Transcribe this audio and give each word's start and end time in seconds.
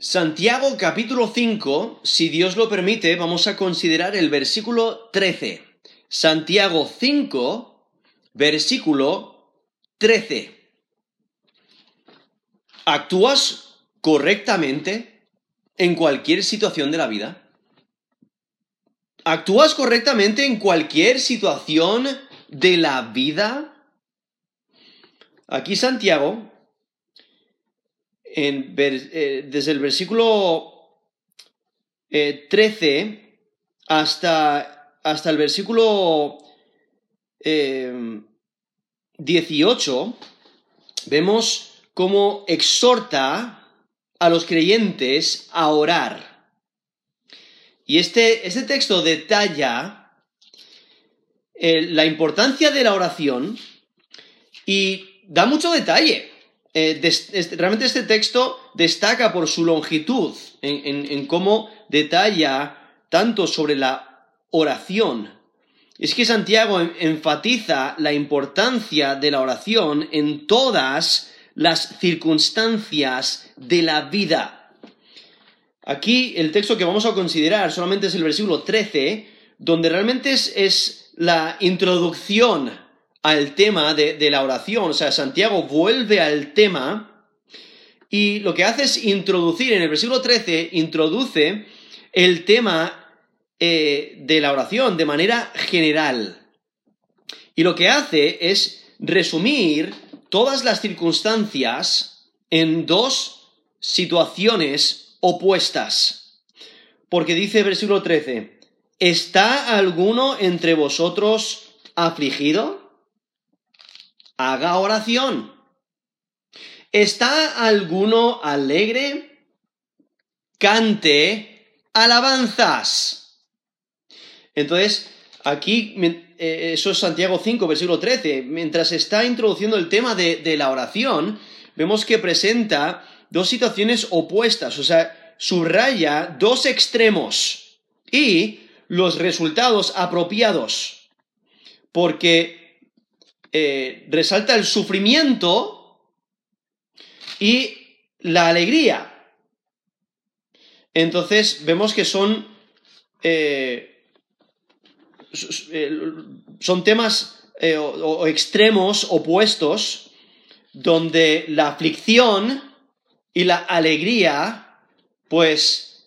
Santiago 0.00 0.76
capítulo 0.78 1.26
5, 1.26 2.02
si 2.04 2.28
Dios 2.28 2.56
lo 2.56 2.68
permite, 2.68 3.16
vamos 3.16 3.48
a 3.48 3.56
considerar 3.56 4.14
el 4.14 4.30
versículo 4.30 5.10
13. 5.12 5.64
Santiago 6.08 6.88
5, 6.88 7.90
versículo 8.32 9.50
13. 9.98 10.54
¿Actúas 12.84 13.74
correctamente 14.00 15.26
en 15.76 15.96
cualquier 15.96 16.44
situación 16.44 16.92
de 16.92 16.98
la 16.98 17.08
vida? 17.08 17.42
¿Actúas 19.24 19.74
correctamente 19.74 20.46
en 20.46 20.60
cualquier 20.60 21.18
situación 21.18 22.06
de 22.46 22.76
la 22.76 23.02
vida? 23.02 23.74
Aquí 25.48 25.74
Santiago 25.74 26.52
eh, 28.34 29.46
desde 29.48 29.72
el 29.72 29.78
versículo 29.78 30.74
13 32.10 32.98
eh, 32.98 33.38
hasta, 33.88 34.98
hasta, 35.02 35.30
el 35.30 35.36
versículo 35.36 36.38
18, 37.42 39.16
eh, 39.20 40.12
vemos 41.06 41.72
cómo 41.94 42.44
exhorta 42.46 43.66
a 44.18 44.28
los 44.28 44.44
creyentes 44.44 45.48
a 45.52 45.68
orar. 45.68 46.52
Y 47.86 47.98
este, 47.98 48.46
este 48.46 48.64
texto 48.64 49.02
detalla 49.02 49.94
la 51.60 52.04
importancia 52.04 52.70
de 52.70 52.84
la 52.84 52.94
oración 52.94 53.58
y 54.66 55.22
da 55.26 55.46
mucho 55.46 55.72
detalle. 55.72 56.27
Eh, 56.80 57.00
realmente 57.56 57.86
este 57.86 58.04
texto 58.04 58.70
destaca 58.74 59.32
por 59.32 59.48
su 59.48 59.64
longitud, 59.64 60.32
en, 60.62 61.26
cómo 61.26 61.68
detalla 61.88 62.76
tanto 63.08 63.48
sobre 63.48 63.74
la 63.74 64.28
oración. 64.50 65.32
Es 65.98 66.14
que 66.14 66.24
Santiago 66.24 66.80
enfatiza 67.00 67.96
la 67.98 68.12
importancia 68.12 69.16
de 69.16 69.32
la 69.32 69.40
oración 69.40 70.08
en 70.12 70.46
todas 70.46 71.34
las 71.56 71.98
circunstancias 71.98 73.50
de 73.56 73.82
la 73.82 74.02
vida. 74.02 74.70
Aquí 75.84 76.34
el 76.36 76.52
texto 76.52 76.76
que 76.76 76.84
vamos 76.84 77.06
a 77.06 77.14
considerar 77.14 77.72
solamente 77.72 78.06
es 78.06 78.14
el 78.14 78.22
versículo 78.22 78.62
13, 78.62 79.26
donde 79.58 79.88
realmente 79.88 80.32
es 80.32 81.10
la 81.16 81.56
introducción 81.58 82.87
al 83.28 83.54
tema 83.54 83.94
de, 83.94 84.30
la 84.30 84.42
oración. 84.42 84.90
O 84.90 84.94
sea, 84.94 85.12
Santiago 85.12 85.64
vuelve 85.64 86.20
al 86.20 86.54
tema 86.54 87.26
y 88.10 88.40
lo 88.40 88.54
que 88.54 88.64
hace 88.64 88.84
es 88.84 89.04
introducir, 89.04 89.72
en 89.72 89.82
el 89.82 89.88
versículo 89.88 90.22
13, 90.22 90.70
introduce 90.72 91.66
el 92.12 92.44
tema 92.44 93.12
eh, 93.60 94.16
de 94.20 94.40
la 94.40 94.52
oración 94.52 94.96
de 94.96 95.04
manera 95.04 95.52
general. 95.54 96.40
Y 97.54 97.64
lo 97.64 97.74
que 97.74 97.88
hace 97.88 98.38
es 98.50 98.84
resumir 98.98 99.94
todas 100.30 100.64
las 100.64 100.80
circunstancias 100.80 102.30
en 102.50 102.86
dos 102.86 103.50
situaciones 103.80 105.18
opuestas. 105.20 106.40
Porque 107.08 107.34
dice 107.34 107.58
el 107.58 107.64
versículo 107.64 108.02
13, 108.02 108.58
¿está 108.98 109.76
alguno 109.76 110.38
entre 110.38 110.74
vosotros 110.74 111.74
afligido? 111.94 112.87
Haga 114.38 114.78
oración. 114.78 115.52
¿Está 116.90 117.66
alguno 117.66 118.40
alegre? 118.42 119.46
Cante 120.58 121.82
alabanzas. 121.92 123.44
Entonces, 124.54 125.10
aquí, 125.44 125.94
eh, 126.38 126.70
eso 126.72 126.90
es 126.90 126.98
Santiago 126.98 127.40
5, 127.42 127.66
versículo 127.66 127.98
13, 127.98 128.42
mientras 128.42 128.92
está 128.92 129.24
introduciendo 129.24 129.76
el 129.76 129.88
tema 129.88 130.14
de, 130.14 130.36
de 130.36 130.56
la 130.56 130.70
oración, 130.70 131.38
vemos 131.76 132.04
que 132.04 132.18
presenta 132.18 133.06
dos 133.30 133.48
situaciones 133.48 134.06
opuestas, 134.10 134.78
o 134.78 134.84
sea, 134.84 135.34
subraya 135.38 136.36
dos 136.38 136.66
extremos 136.66 137.78
y 138.10 138.60
los 138.88 139.18
resultados 139.18 139.92
apropiados. 139.94 141.10
Porque 141.92 142.57
eh, 143.50 144.06
resalta 144.10 144.54
el 144.54 144.64
sufrimiento 144.64 145.98
y 147.40 147.78
la 148.20 148.48
alegría. 148.48 149.14
Entonces 150.92 151.64
vemos 151.64 151.94
que 151.94 152.04
son, 152.04 152.46
eh, 153.22 154.04
eh, 155.70 156.00
son 156.60 156.84
temas 156.84 157.46
o, 157.78 158.26
extremos 158.26 159.06
opuestos 159.10 160.10
donde 160.72 161.46
la 161.48 161.68
aflicción 161.68 162.62
y 163.32 163.44
la 163.44 163.56
alegría, 163.56 164.78
pues, 165.28 166.06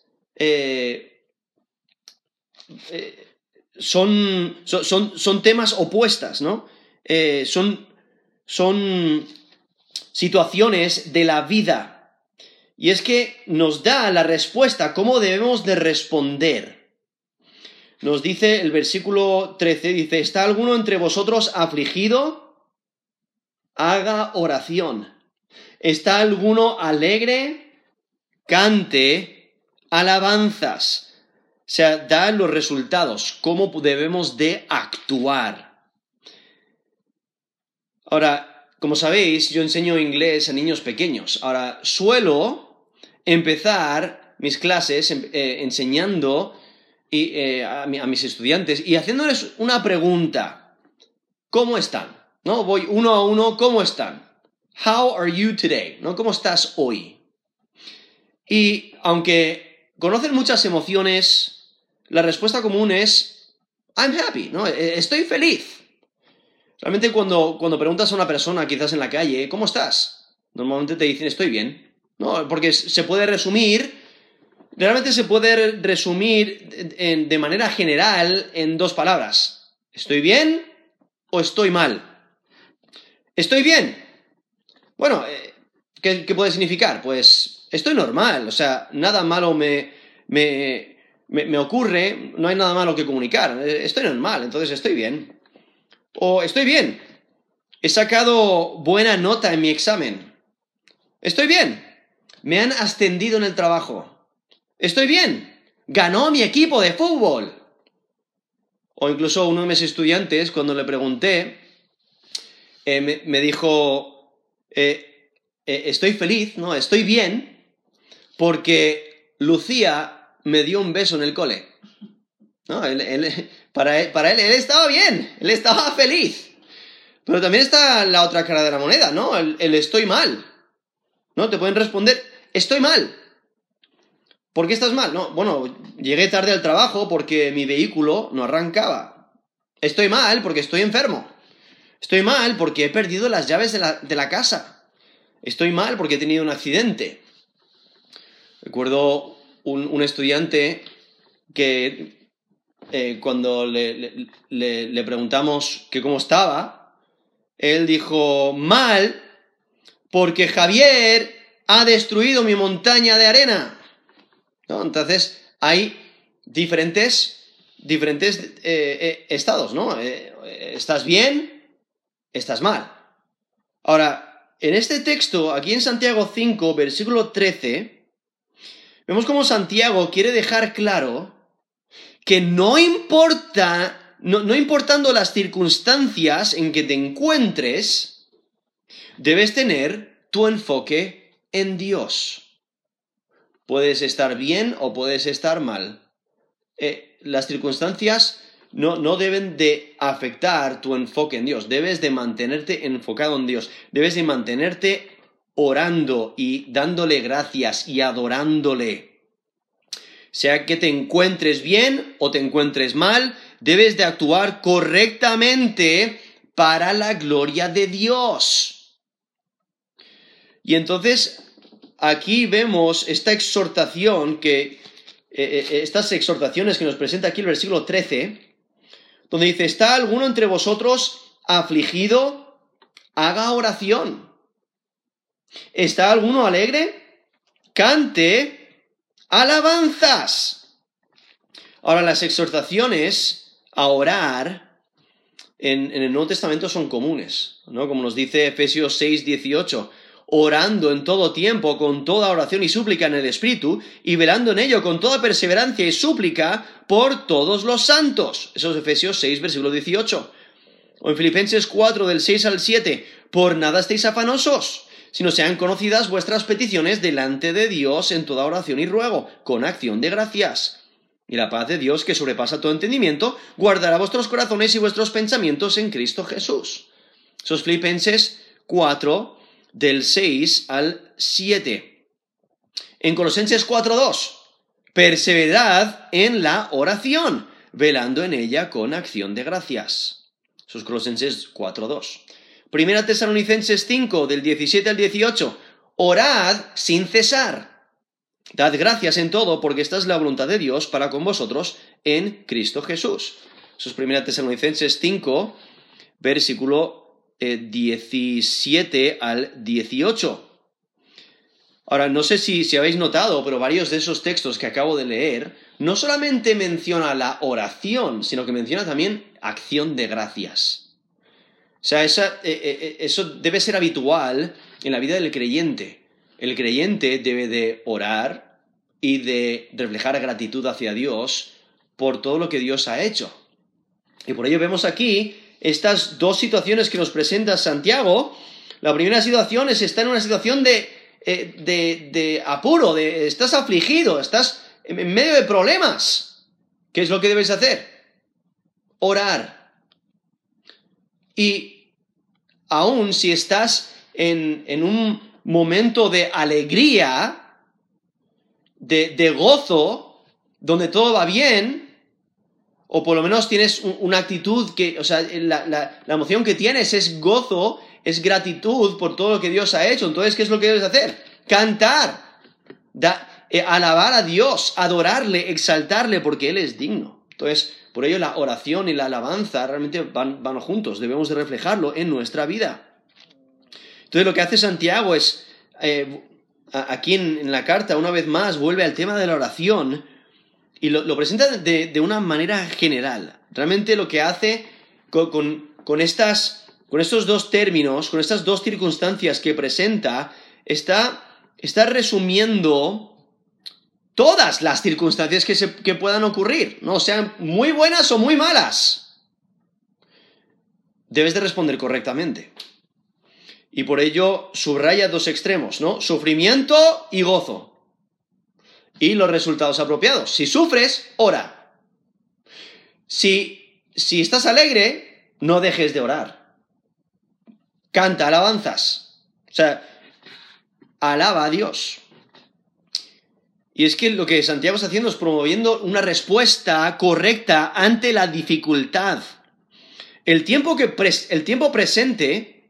son, 3.79 4.57
son, 4.65 5.19
son, 5.19 5.41
temas 5.41 5.73
opuestas, 5.73 6.41
¿no? 6.41 6.69
Eh, 7.03 7.43
son, 7.45 7.87
son 8.45 9.27
situaciones 10.11 11.13
de 11.13 11.25
la 11.25 11.41
vida. 11.41 12.17
Y 12.77 12.89
es 12.89 13.01
que 13.01 13.41
nos 13.45 13.83
da 13.83 14.09
la 14.11 14.23
respuesta, 14.23 14.93
cómo 14.93 15.19
debemos 15.19 15.63
de 15.65 15.75
responder. 15.75 16.89
Nos 18.01 18.23
dice 18.23 18.61
el 18.61 18.71
versículo 18.71 19.55
13, 19.59 19.93
dice, 19.93 20.19
¿está 20.19 20.43
alguno 20.43 20.75
entre 20.75 20.97
vosotros 20.97 21.51
afligido? 21.53 22.57
Haga 23.75 24.31
oración. 24.33 25.13
¿Está 25.79 26.19
alguno 26.19 26.79
alegre? 26.79 27.83
Cante 28.47 29.41
alabanzas. 29.91 31.13
O 31.59 31.73
sea, 31.73 31.97
da 31.97 32.31
los 32.31 32.49
resultados, 32.49 33.37
cómo 33.41 33.71
debemos 33.79 34.35
de 34.37 34.65
actuar. 34.67 35.70
Ahora, 38.11 38.67
como 38.79 38.97
sabéis, 38.97 39.51
yo 39.51 39.61
enseño 39.61 39.97
inglés 39.97 40.49
a 40.49 40.53
niños 40.53 40.81
pequeños. 40.81 41.39
Ahora, 41.41 41.79
suelo 41.81 42.89
empezar 43.23 44.35
mis 44.37 44.57
clases 44.57 45.11
em, 45.11 45.29
eh, 45.31 45.63
enseñando 45.63 46.59
eh, 47.09 47.63
a, 47.63 47.87
mis 47.87 48.23
estudiantes 48.25 48.85
y 48.85 48.97
haciéndoles 48.97 49.53
una 49.59 49.81
pregunta. 49.81 50.75
¿Cómo 51.49 51.77
están? 51.77 52.17
¿No? 52.43 52.65
Voy 52.65 52.85
uno 52.89 53.11
a 53.11 53.25
uno, 53.25 53.55
¿cómo 53.55 53.81
están? 53.81 54.29
How 54.85 55.15
are 55.17 55.31
you 55.31 55.55
today? 55.55 55.99
¿No? 56.01 56.13
¿Cómo 56.17 56.31
estás 56.31 56.73
hoy? 56.75 57.17
Y 58.45 58.93
aunque 59.03 59.93
conocen 59.99 60.33
muchas 60.33 60.65
emociones, 60.65 61.69
la 62.09 62.23
respuesta 62.23 62.61
común 62.61 62.91
es 62.91 63.55
I'm 63.95 64.13
happy, 64.19 64.49
¿no? 64.51 64.67
E, 64.67 64.97
estoy 64.97 65.23
feliz. 65.23 65.80
Realmente 66.81 67.11
cuando, 67.11 67.57
cuando 67.59 67.77
preguntas 67.77 68.11
a 68.11 68.15
una 68.15 68.27
persona, 68.27 68.67
quizás 68.67 68.91
en 68.93 68.99
la 68.99 69.09
calle, 69.09 69.47
¿cómo 69.47 69.65
estás? 69.65 70.29
Normalmente 70.55 70.95
te 70.95 71.05
dicen, 71.05 71.27
estoy 71.27 71.49
bien. 71.49 71.93
No, 72.17 72.47
porque 72.47 72.73
se 72.73 73.03
puede 73.03 73.25
resumir, 73.27 74.01
realmente 74.75 75.11
se 75.11 75.23
puede 75.23 75.73
resumir 75.73 76.69
de 76.69 77.37
manera 77.39 77.69
general 77.69 78.49
en 78.53 78.77
dos 78.77 78.93
palabras. 78.93 79.73
¿Estoy 79.93 80.21
bien 80.21 80.65
o 81.29 81.39
estoy 81.39 81.69
mal? 81.69 82.23
¿Estoy 83.35 83.63
bien? 83.63 83.95
Bueno, 84.97 85.23
eh, 85.27 85.53
¿qué, 86.01 86.25
¿qué, 86.25 86.35
puede 86.35 86.51
significar? 86.51 87.01
Pues 87.01 87.67
estoy 87.71 87.93
normal, 87.93 88.47
o 88.47 88.51
sea, 88.51 88.87
nada 88.91 89.23
malo 89.23 89.53
me, 89.53 89.93
me, 90.27 90.97
me 91.27 91.57
ocurre, 91.57 92.33
no 92.37 92.47
hay 92.47 92.55
nada 92.55 92.73
malo 92.73 92.95
que 92.95 93.05
comunicar, 93.05 93.57
eh, 93.63 93.83
estoy 93.83 94.03
normal, 94.03 94.43
entonces 94.43 94.71
estoy 94.71 94.93
bien. 94.93 95.40
O 96.13 96.43
estoy 96.43 96.65
bien. 96.65 97.01
He 97.81 97.89
sacado 97.89 98.75
buena 98.77 99.17
nota 99.17 99.53
en 99.53 99.61
mi 99.61 99.69
examen. 99.69 100.33
Estoy 101.21 101.47
bien. 101.47 101.83
Me 102.43 102.59
han 102.59 102.71
ascendido 102.71 103.37
en 103.37 103.43
el 103.43 103.55
trabajo. 103.55 104.27
Estoy 104.77 105.07
bien. 105.07 105.59
Ganó 105.87 106.31
mi 106.31 106.41
equipo 106.41 106.81
de 106.81 106.93
fútbol. 106.93 107.53
O 108.95 109.09
incluso 109.09 109.47
uno 109.47 109.61
de 109.61 109.67
mis 109.67 109.81
estudiantes, 109.81 110.51
cuando 110.51 110.75
le 110.75 110.83
pregunté, 110.83 111.57
eh, 112.85 113.21
me, 113.25 113.41
dijo, 113.41 114.37
eh, 114.69 115.31
eh, 115.65 115.83
estoy 115.85 116.13
feliz, 116.13 116.57
¿no? 116.57 116.75
Estoy 116.75 117.03
bien 117.03 117.65
porque 118.37 119.33
Lucía 119.39 120.29
me 120.43 120.63
dio 120.63 120.81
un 120.81 120.93
beso 120.93 121.15
en 121.15 121.23
el 121.23 121.33
cole. 121.33 121.65
¿No? 122.67 122.81
Para, 123.73 123.99
él, 123.99 124.11
él, 124.39 124.51
estaba 124.51 124.87
bien, 124.87 125.35
él 125.39 125.49
estaba 125.49 125.91
feliz. 125.91 126.51
Pero 127.25 127.41
también 127.41 127.63
está 127.63 128.05
la 128.05 128.23
otra 128.23 128.45
cara 128.45 128.63
de 128.63 128.71
la 128.71 128.79
moneda, 128.79 129.11
¿no? 129.11 129.37
El, 129.37 129.75
estoy 129.75 130.05
mal. 130.05 130.45
¿No? 131.35 131.49
Te 131.49 131.57
pueden 131.57 131.75
responder, 131.75 132.21
estoy 132.53 132.79
mal. 132.79 133.15
¿Por 134.53 134.67
qué 134.67 134.73
estás 134.73 134.91
mal? 134.91 135.13
No, 135.13 135.31
bueno, 135.31 135.77
llegué 135.97 136.27
tarde 136.27 136.51
al 136.51 136.61
trabajo 136.61 137.07
porque 137.07 137.51
mi 137.51 137.65
vehículo 137.65 138.29
no 138.33 138.43
arrancaba. 138.43 139.31
Estoy 139.79 140.09
mal 140.09 140.41
porque 140.43 140.59
estoy 140.59 140.81
enfermo. 140.81 141.25
Estoy 142.01 142.21
mal 142.23 142.57
porque 142.57 142.85
he 142.85 142.89
perdido 142.89 143.29
las 143.29 143.47
llaves 143.47 143.71
de 143.71 143.79
la, 144.15 144.29
casa. 144.29 144.83
Estoy 145.41 145.71
mal 145.71 145.97
porque 145.97 146.15
he 146.15 146.17
tenido 146.17 146.43
un 146.43 146.49
accidente. 146.49 147.21
Recuerdo 148.61 149.37
un, 149.63 150.01
estudiante 150.01 150.83
que 151.53 152.20
eh, 152.91 153.19
cuando 153.19 153.65
le, 153.65 154.27
le, 154.49 155.03
preguntamos 155.03 155.87
que 155.89 156.01
cómo 156.01 156.17
estaba, 156.17 156.95
él 157.57 157.87
dijo, 157.87 158.53
mal 158.53 159.21
porque 160.09 160.47
Javier 160.47 161.35
ha 161.67 161.85
destruido 161.85 162.43
mi 162.43 162.55
montaña 162.55 163.17
de 163.17 163.27
arena. 163.27 163.79
Entonces, 164.67 165.41
hay 165.59 165.97
diferentes, 166.45 167.43
diferentes 167.77 168.39
eh, 168.39 168.51
eh, 168.63 169.25
estados, 169.29 169.73
¿no? 169.73 169.97
¿Estás 169.99 171.05
bien? 171.05 171.67
¿Estás 172.33 172.61
mal? 172.61 172.91
Ahora, 173.83 174.55
en 174.59 174.73
este 174.73 174.99
texto, 174.99 175.53
aquí 175.53 175.73
en 175.73 175.81
Santiago 175.81 176.29
5, 176.33 176.75
versículo 176.75 177.29
13, 177.29 178.03
vemos 179.07 179.25
cómo 179.25 179.43
Santiago 179.43 180.11
quiere 180.11 180.31
dejar 180.31 180.73
claro 180.73 181.40
que 182.25 182.41
no 182.41 182.77
importa, 182.77 184.17
no 184.19 184.55
importando 184.55 185.13
las 185.13 185.33
circunstancias 185.33 186.53
en 186.53 186.71
que 186.71 186.83
te 186.83 186.93
encuentres, 186.93 188.29
debes 189.17 189.53
tener 189.53 190.27
tu 190.31 190.47
enfoque 190.47 191.39
en 191.51 191.77
Dios. 191.77 192.43
Puedes 193.65 194.01
estar 194.01 194.37
bien 194.37 194.75
o 194.79 194.93
puedes 194.93 195.25
estar 195.25 195.59
mal. 195.59 196.01
Eh, 196.77 197.17
las 197.21 197.47
circunstancias 197.47 198.41
no, 198.71 198.95
no, 198.95 199.17
deben 199.17 199.57
de 199.57 199.95
afectar 199.99 200.81
tu 200.81 200.95
enfoque 200.95 201.37
en 201.37 201.45
Dios. 201.45 201.69
Debes 201.69 202.01
de 202.01 202.09
mantenerte 202.09 202.85
enfocado 202.85 203.35
en 203.35 203.47
Dios. 203.47 203.69
Debes 203.91 204.15
de 204.15 204.23
mantenerte 204.23 205.09
orando 205.55 206.33
y 206.37 206.71
dándole 206.71 207.19
gracias 207.19 207.87
y 207.87 208.01
adorándole. 208.01 209.10
Sea 210.31 210.65
que 210.65 210.77
te 210.77 210.87
encuentres 210.87 211.61
bien 211.61 212.15
o 212.19 212.31
te 212.31 212.39
encuentres 212.39 212.95
mal, 212.95 213.37
debes 213.59 213.97
de 213.97 214.05
actuar 214.05 214.61
correctamente 214.61 216.21
para 216.55 216.93
la 216.93 217.15
gloria 217.15 217.69
de 217.69 217.87
Dios. 217.87 218.99
Y 220.63 220.75
entonces 220.75 221.43
aquí 221.97 222.45
vemos 222.45 223.07
esta 223.07 223.31
exhortación 223.31 224.39
que, 224.39 224.61
eh, 224.61 224.79
eh, 225.31 225.79
estas 225.83 226.11
exhortaciones 226.11 226.77
que 226.77 226.85
nos 226.85 226.95
presenta 226.95 227.29
aquí 227.29 227.41
el 227.41 227.47
versículo 227.47 227.85
13, 227.85 228.55
donde 229.29 229.47
dice, 229.47 229.65
¿está 229.65 229.95
alguno 229.95 230.25
entre 230.25 230.45
vosotros 230.45 231.37
afligido? 231.47 232.59
Haga 233.15 233.51
oración. 233.51 234.29
¿Está 235.73 236.11
alguno 236.11 236.45
alegre? 236.45 237.01
Cante 237.73 238.60
alabanzas. 239.31 240.67
Ahora, 241.81 242.03
las 242.03 242.21
exhortaciones 242.21 243.57
a 243.71 243.87
orar 243.87 244.79
en, 245.57 245.91
el 245.91 246.11
Nuevo 246.11 246.27
Testamento 246.27 246.69
son 246.69 246.89
comunes, 246.89 247.61
¿no? 247.65 247.87
Como 247.87 248.03
nos 248.03 248.13
dice 248.13 248.45
Efesios 248.45 248.97
6, 248.97 249.25
18 249.25 249.91
orando 250.33 250.91
en 250.93 251.03
todo 251.03 251.33
tiempo 251.33 251.77
con 251.77 252.05
toda 252.05 252.29
oración 252.29 252.63
y 252.63 252.69
súplica 252.69 253.05
en 253.05 253.15
el 253.15 253.25
Espíritu, 253.25 253.81
y 254.01 254.15
velando 254.15 254.53
en 254.53 254.59
ello 254.59 254.81
con 254.81 255.01
toda 255.01 255.21
perseverancia 255.21 255.85
y 255.85 255.91
súplica 255.91 256.83
por 256.87 257.27
todos 257.27 257.65
los 257.65 257.85
santos. 257.85 258.51
Eso 258.55 258.71
es 258.71 258.77
Efesios 258.77 259.19
6, 259.19 259.41
versículo 259.41 259.69
18. 259.69 260.31
O 261.01 261.09
en 261.09 261.17
Filipenses 261.17 261.67
4, 261.67 262.07
del 262.07 262.21
6 262.21 262.45
al 262.45 262.61
7, 262.61 263.05
por 263.29 263.57
nada 263.57 263.81
estéis 263.81 264.05
afanosos, 264.05 264.85
sino 265.11 265.31
sean 265.31 265.57
conocidas 265.57 266.09
vuestras 266.09 266.43
peticiones 266.43 267.01
delante 267.01 267.53
de 267.53 267.67
Dios 267.67 268.11
en 268.11 268.25
toda 268.25 268.45
oración 268.45 268.79
y 268.79 268.85
ruego, 268.85 269.29
con 269.43 269.65
acción 269.65 270.01
de 270.01 270.09
gracias. 270.09 270.79
Y 271.27 271.35
la 271.35 271.49
paz 271.49 271.67
de 271.67 271.77
Dios, 271.77 272.03
que 272.03 272.15
sobrepasa 272.15 272.59
todo 272.59 272.71
entendimiento, 272.71 273.37
guardará 273.57 273.97
vuestros 273.97 274.27
corazones 274.27 274.75
y 274.75 274.79
vuestros 274.79 275.11
pensamientos 275.11 275.77
en 275.77 275.91
Cristo 275.91 276.25
Jesús. 276.25 276.87
Esos 277.43 277.63
Filipenses 277.63 278.41
4, 278.67 279.37
del 279.73 280.03
6 280.03 280.65
al 280.67 281.13
7. 281.17 282.05
En 282.99 283.15
Colosenses 283.15 283.67
4.2, 283.67 284.31
perseverad 284.93 286.07
en 286.11 286.43
la 286.43 286.67
oración, 286.71 287.47
velando 287.71 288.23
en 288.23 288.33
ella 288.33 288.69
con 288.69 288.93
acción 288.93 289.33
de 289.33 289.43
gracias. 289.43 290.31
Sus 290.65 290.83
Colosenses 290.83 291.53
4.2. 291.53 292.21
Primera 292.71 293.05
Tesalonicenses 293.05 293.85
5, 293.85 294.27
del 294.27 294.41
17 294.41 294.89
al 294.89 294.95
18, 294.95 295.57
orad 295.97 296.55
sin 296.73 297.05
cesar. 297.05 297.83
Dad 298.53 298.73
gracias 298.79 299.17
en 299.17 299.29
todo, 299.29 299.59
porque 299.59 299.81
esta 299.81 299.97
es 299.97 300.05
la 300.05 300.15
voluntad 300.15 300.47
de 300.47 300.57
Dios 300.57 300.87
para 300.87 301.09
con 301.09 301.25
vosotros 301.25 301.75
en 302.05 302.45
Cristo 302.47 302.81
Jesús. 302.81 303.33
Sus 303.75 303.91
Primera 303.91 304.23
Tesalonicenses 304.23 304.99
5, 305.01 305.57
versículo 306.21 307.13
17 307.41 309.07
eh, 309.07 309.17
al 309.19 309.51
18. 309.65 310.49
Ahora, 311.87 312.07
no 312.07 312.23
sé 312.23 312.37
si, 312.37 312.63
si 312.63 312.77
habéis 312.77 312.95
notado, 312.95 313.43
pero 313.43 313.59
varios 313.59 313.89
de 313.89 313.97
esos 313.97 314.23
textos 314.23 314.57
que 314.57 314.67
acabo 314.67 314.95
de 314.95 315.03
leer 315.03 315.57
no 315.77 315.97
solamente 315.97 316.55
menciona 316.55 317.13
la 317.15 317.37
oración, 317.41 318.23
sino 318.23 318.45
que 318.45 318.53
menciona 318.53 318.85
también 318.85 319.25
acción 319.41 319.97
de 319.97 320.07
gracias. 320.07 320.90
O 321.81 321.83
sea, 321.83 322.03
esa, 322.03 322.39
eh, 322.43 322.61
eh, 322.63 322.97
eso 322.99 323.23
debe 323.25 323.59
ser 323.59 323.75
habitual 323.75 324.55
en 324.83 324.91
la 324.91 324.99
vida 324.99 325.15
del 325.15 325.31
creyente. 325.31 326.01
El 326.37 326.55
creyente 326.55 327.17
debe 327.19 327.47
de 327.47 327.81
orar 327.85 328.59
y 329.01 329.17
de 329.19 329.69
reflejar 329.73 330.19
gratitud 330.21 330.63
hacia 330.67 330.93
Dios 330.93 331.53
por 331.95 332.21
todo 332.21 332.37
lo 332.37 332.49
que 332.49 332.59
Dios 332.59 332.87
ha 332.87 333.01
hecho. 333.01 333.33
Y 334.27 334.33
por 334.33 334.45
ello 334.45 334.59
vemos 334.59 334.85
aquí 334.85 335.35
estas 335.59 336.19
dos 336.19 336.39
situaciones 336.39 336.89
que 336.89 336.97
nos 336.97 337.09
presenta 337.09 337.57
Santiago. 337.57 338.37
La 338.81 338.93
primera 338.93 339.21
situación 339.21 339.69
es 339.69 339.81
estar 339.81 340.03
en 340.03 340.11
una 340.11 340.21
situación 340.21 340.63
de, 340.63 340.89
eh, 341.25 342.09
de, 342.11 342.43
apuro, 342.45 342.93
de 342.93 343.27
estás 343.27 343.53
afligido, 343.53 344.19
estás 344.19 344.63
en 344.83 345.13
medio 345.13 345.33
de 345.35 345.43
problemas. 345.43 346.45
¿Qué 346.91 347.01
es 347.01 347.09
lo 347.09 347.21
que 347.21 347.27
debes 347.27 347.49
hacer? 347.49 347.87
Orar. 348.99 349.71
Y 351.35 351.70
aún 352.71 353.13
si 353.13 353.31
estás 353.31 353.93
en, 354.13 354.63
en 354.65 354.81
un 354.81 355.21
momento 355.43 356.09
de 356.09 356.31
alegría, 356.33 357.57
de, 358.79 359.09
de 359.09 359.29
gozo, 359.31 360.23
donde 360.59 360.87
todo 360.87 361.13
va 361.13 361.25
bien, 361.25 361.91
o 362.87 363.03
por 363.03 363.15
lo 363.15 363.23
menos 363.23 363.47
tienes 363.47 363.81
una 363.99 364.17
actitud 364.17 364.73
que, 364.73 364.99
o 364.99 365.03
sea, 365.03 365.21
la, 365.21 366.01
emoción 366.07 366.43
que 366.43 366.55
tienes 366.55 366.93
es 366.93 367.19
gozo, 367.19 367.79
es 368.03 368.21
gratitud 368.21 368.97
por 368.97 369.15
todo 369.15 369.31
lo 369.31 369.41
que 369.41 369.49
Dios 369.49 369.73
ha 369.73 369.87
hecho. 369.87 370.07
Entonces, 370.07 370.35
¿qué 370.35 370.43
es 370.43 370.49
lo 370.49 370.59
que 370.59 370.67
debes 370.67 370.83
hacer? 370.83 371.23
Cantar, 371.47 372.21
eh, 373.49 373.61
alabar 373.61 374.13
a 374.13 374.23
Dios, 374.23 374.73
adorarle, 374.75 375.51
exaltarle, 375.51 376.19
porque 376.19 376.49
Él 376.49 376.57
es 376.57 376.77
digno. 376.77 377.23
Entonces, 377.31 377.73
por 377.93 378.05
ello 378.05 378.19
la 378.19 378.37
oración 378.37 378.89
y 378.89 378.93
la 378.93 379.05
alabanza 379.05 379.67
realmente 379.67 380.01
van, 380.01 380.43
van 380.43 380.59
juntos, 380.59 380.99
debemos 380.99 381.29
de 381.29 381.35
reflejarlo 381.35 381.95
en 381.95 382.09
nuestra 382.09 382.45
vida. 382.45 382.87
Entonces, 384.03 384.25
lo 384.25 384.33
que 384.33 384.41
hace 384.41 384.57
Santiago 384.57 385.15
es, 385.15 385.47
eh, 385.81 386.21
aquí 386.73 387.15
en 387.15 387.51
la 387.51 387.63
carta, 387.65 387.97
una 387.97 388.11
vez 388.11 388.27
más, 388.27 388.57
vuelve 388.57 388.83
al 388.83 388.93
tema 388.93 389.17
de 389.17 389.27
la 389.27 389.35
oración, 389.35 390.03
y 390.81 390.89
lo, 390.89 391.15
presenta 391.15 391.57
de, 391.57 391.99
una 392.01 392.19
manera 392.19 392.65
general. 392.65 393.37
Realmente 393.51 393.95
lo 393.95 394.07
que 394.07 394.19
hace 394.19 394.65
con, 395.11 395.69
estas, 395.99 396.65
con 396.89 396.99
estos 396.99 397.27
dos 397.27 397.51
términos, 397.51 398.09
con 398.09 398.19
estas 398.19 398.43
dos 398.45 398.63
circunstancias 398.63 399.39
que 399.39 399.53
presenta, 399.53 400.33
está, 400.65 401.23
está 401.59 401.85
resumiendo 401.85 403.10
todas 404.15 404.61
las 404.61 404.81
circunstancias 404.81 405.45
que, 405.45 405.55
se, 405.55 405.75
que 405.75 405.95
puedan 405.95 406.23
ocurrir, 406.23 406.79
¿no? 406.81 406.99
sean 406.99 407.33
muy 407.39 407.71
buenas 407.71 408.11
o 408.11 408.17
muy 408.17 408.35
malas. 408.35 409.19
Debes 411.09 411.33
de 411.33 411.41
responder 411.41 411.77
correctamente. 411.77 412.53
Y 413.71 413.83
por 413.83 413.99
ello 413.99 414.51
subraya 414.53 415.07
dos 415.07 415.27
extremos, 415.27 415.79
¿no? 415.79 416.01
Sufrimiento 416.01 417.07
y 417.11 417.21
gozo 417.21 417.71
y 419.01 419.15
los 419.15 419.31
resultados 419.31 419.79
apropiados. 419.79 420.29
Si 420.29 420.45
sufres, 420.45 421.09
ora. 421.17 421.73
Si, 423.07 423.83
si 423.95 424.21
estás 424.21 424.45
alegre, 424.45 425.33
no 425.39 425.59
dejes 425.59 425.95
de 425.95 426.01
orar. 426.01 426.55
Canta 427.91 428.27
alabanzas. 428.27 429.23
O 429.49 429.53
sea, 429.53 429.89
alaba 430.99 431.45
a 431.45 431.49
Dios. 431.49 432.00
Y 433.73 433.85
es 433.85 433.95
que 433.95 434.09
lo 434.09 434.25
que 434.25 434.43
Santiago 434.43 434.75
está 434.75 434.87
haciendo 434.87 435.09
es 435.09 435.15
promoviendo 435.15 435.81
una 435.81 436.01
respuesta 436.01 436.97
correcta 436.97 437.71
ante 437.73 438.13
la 438.13 438.27
dificultad. 438.27 439.23
El 440.25 440.43
tiempo, 440.43 440.75
que 440.75 440.93
el 441.29 441.43
tiempo 441.43 441.71
presente 441.71 442.61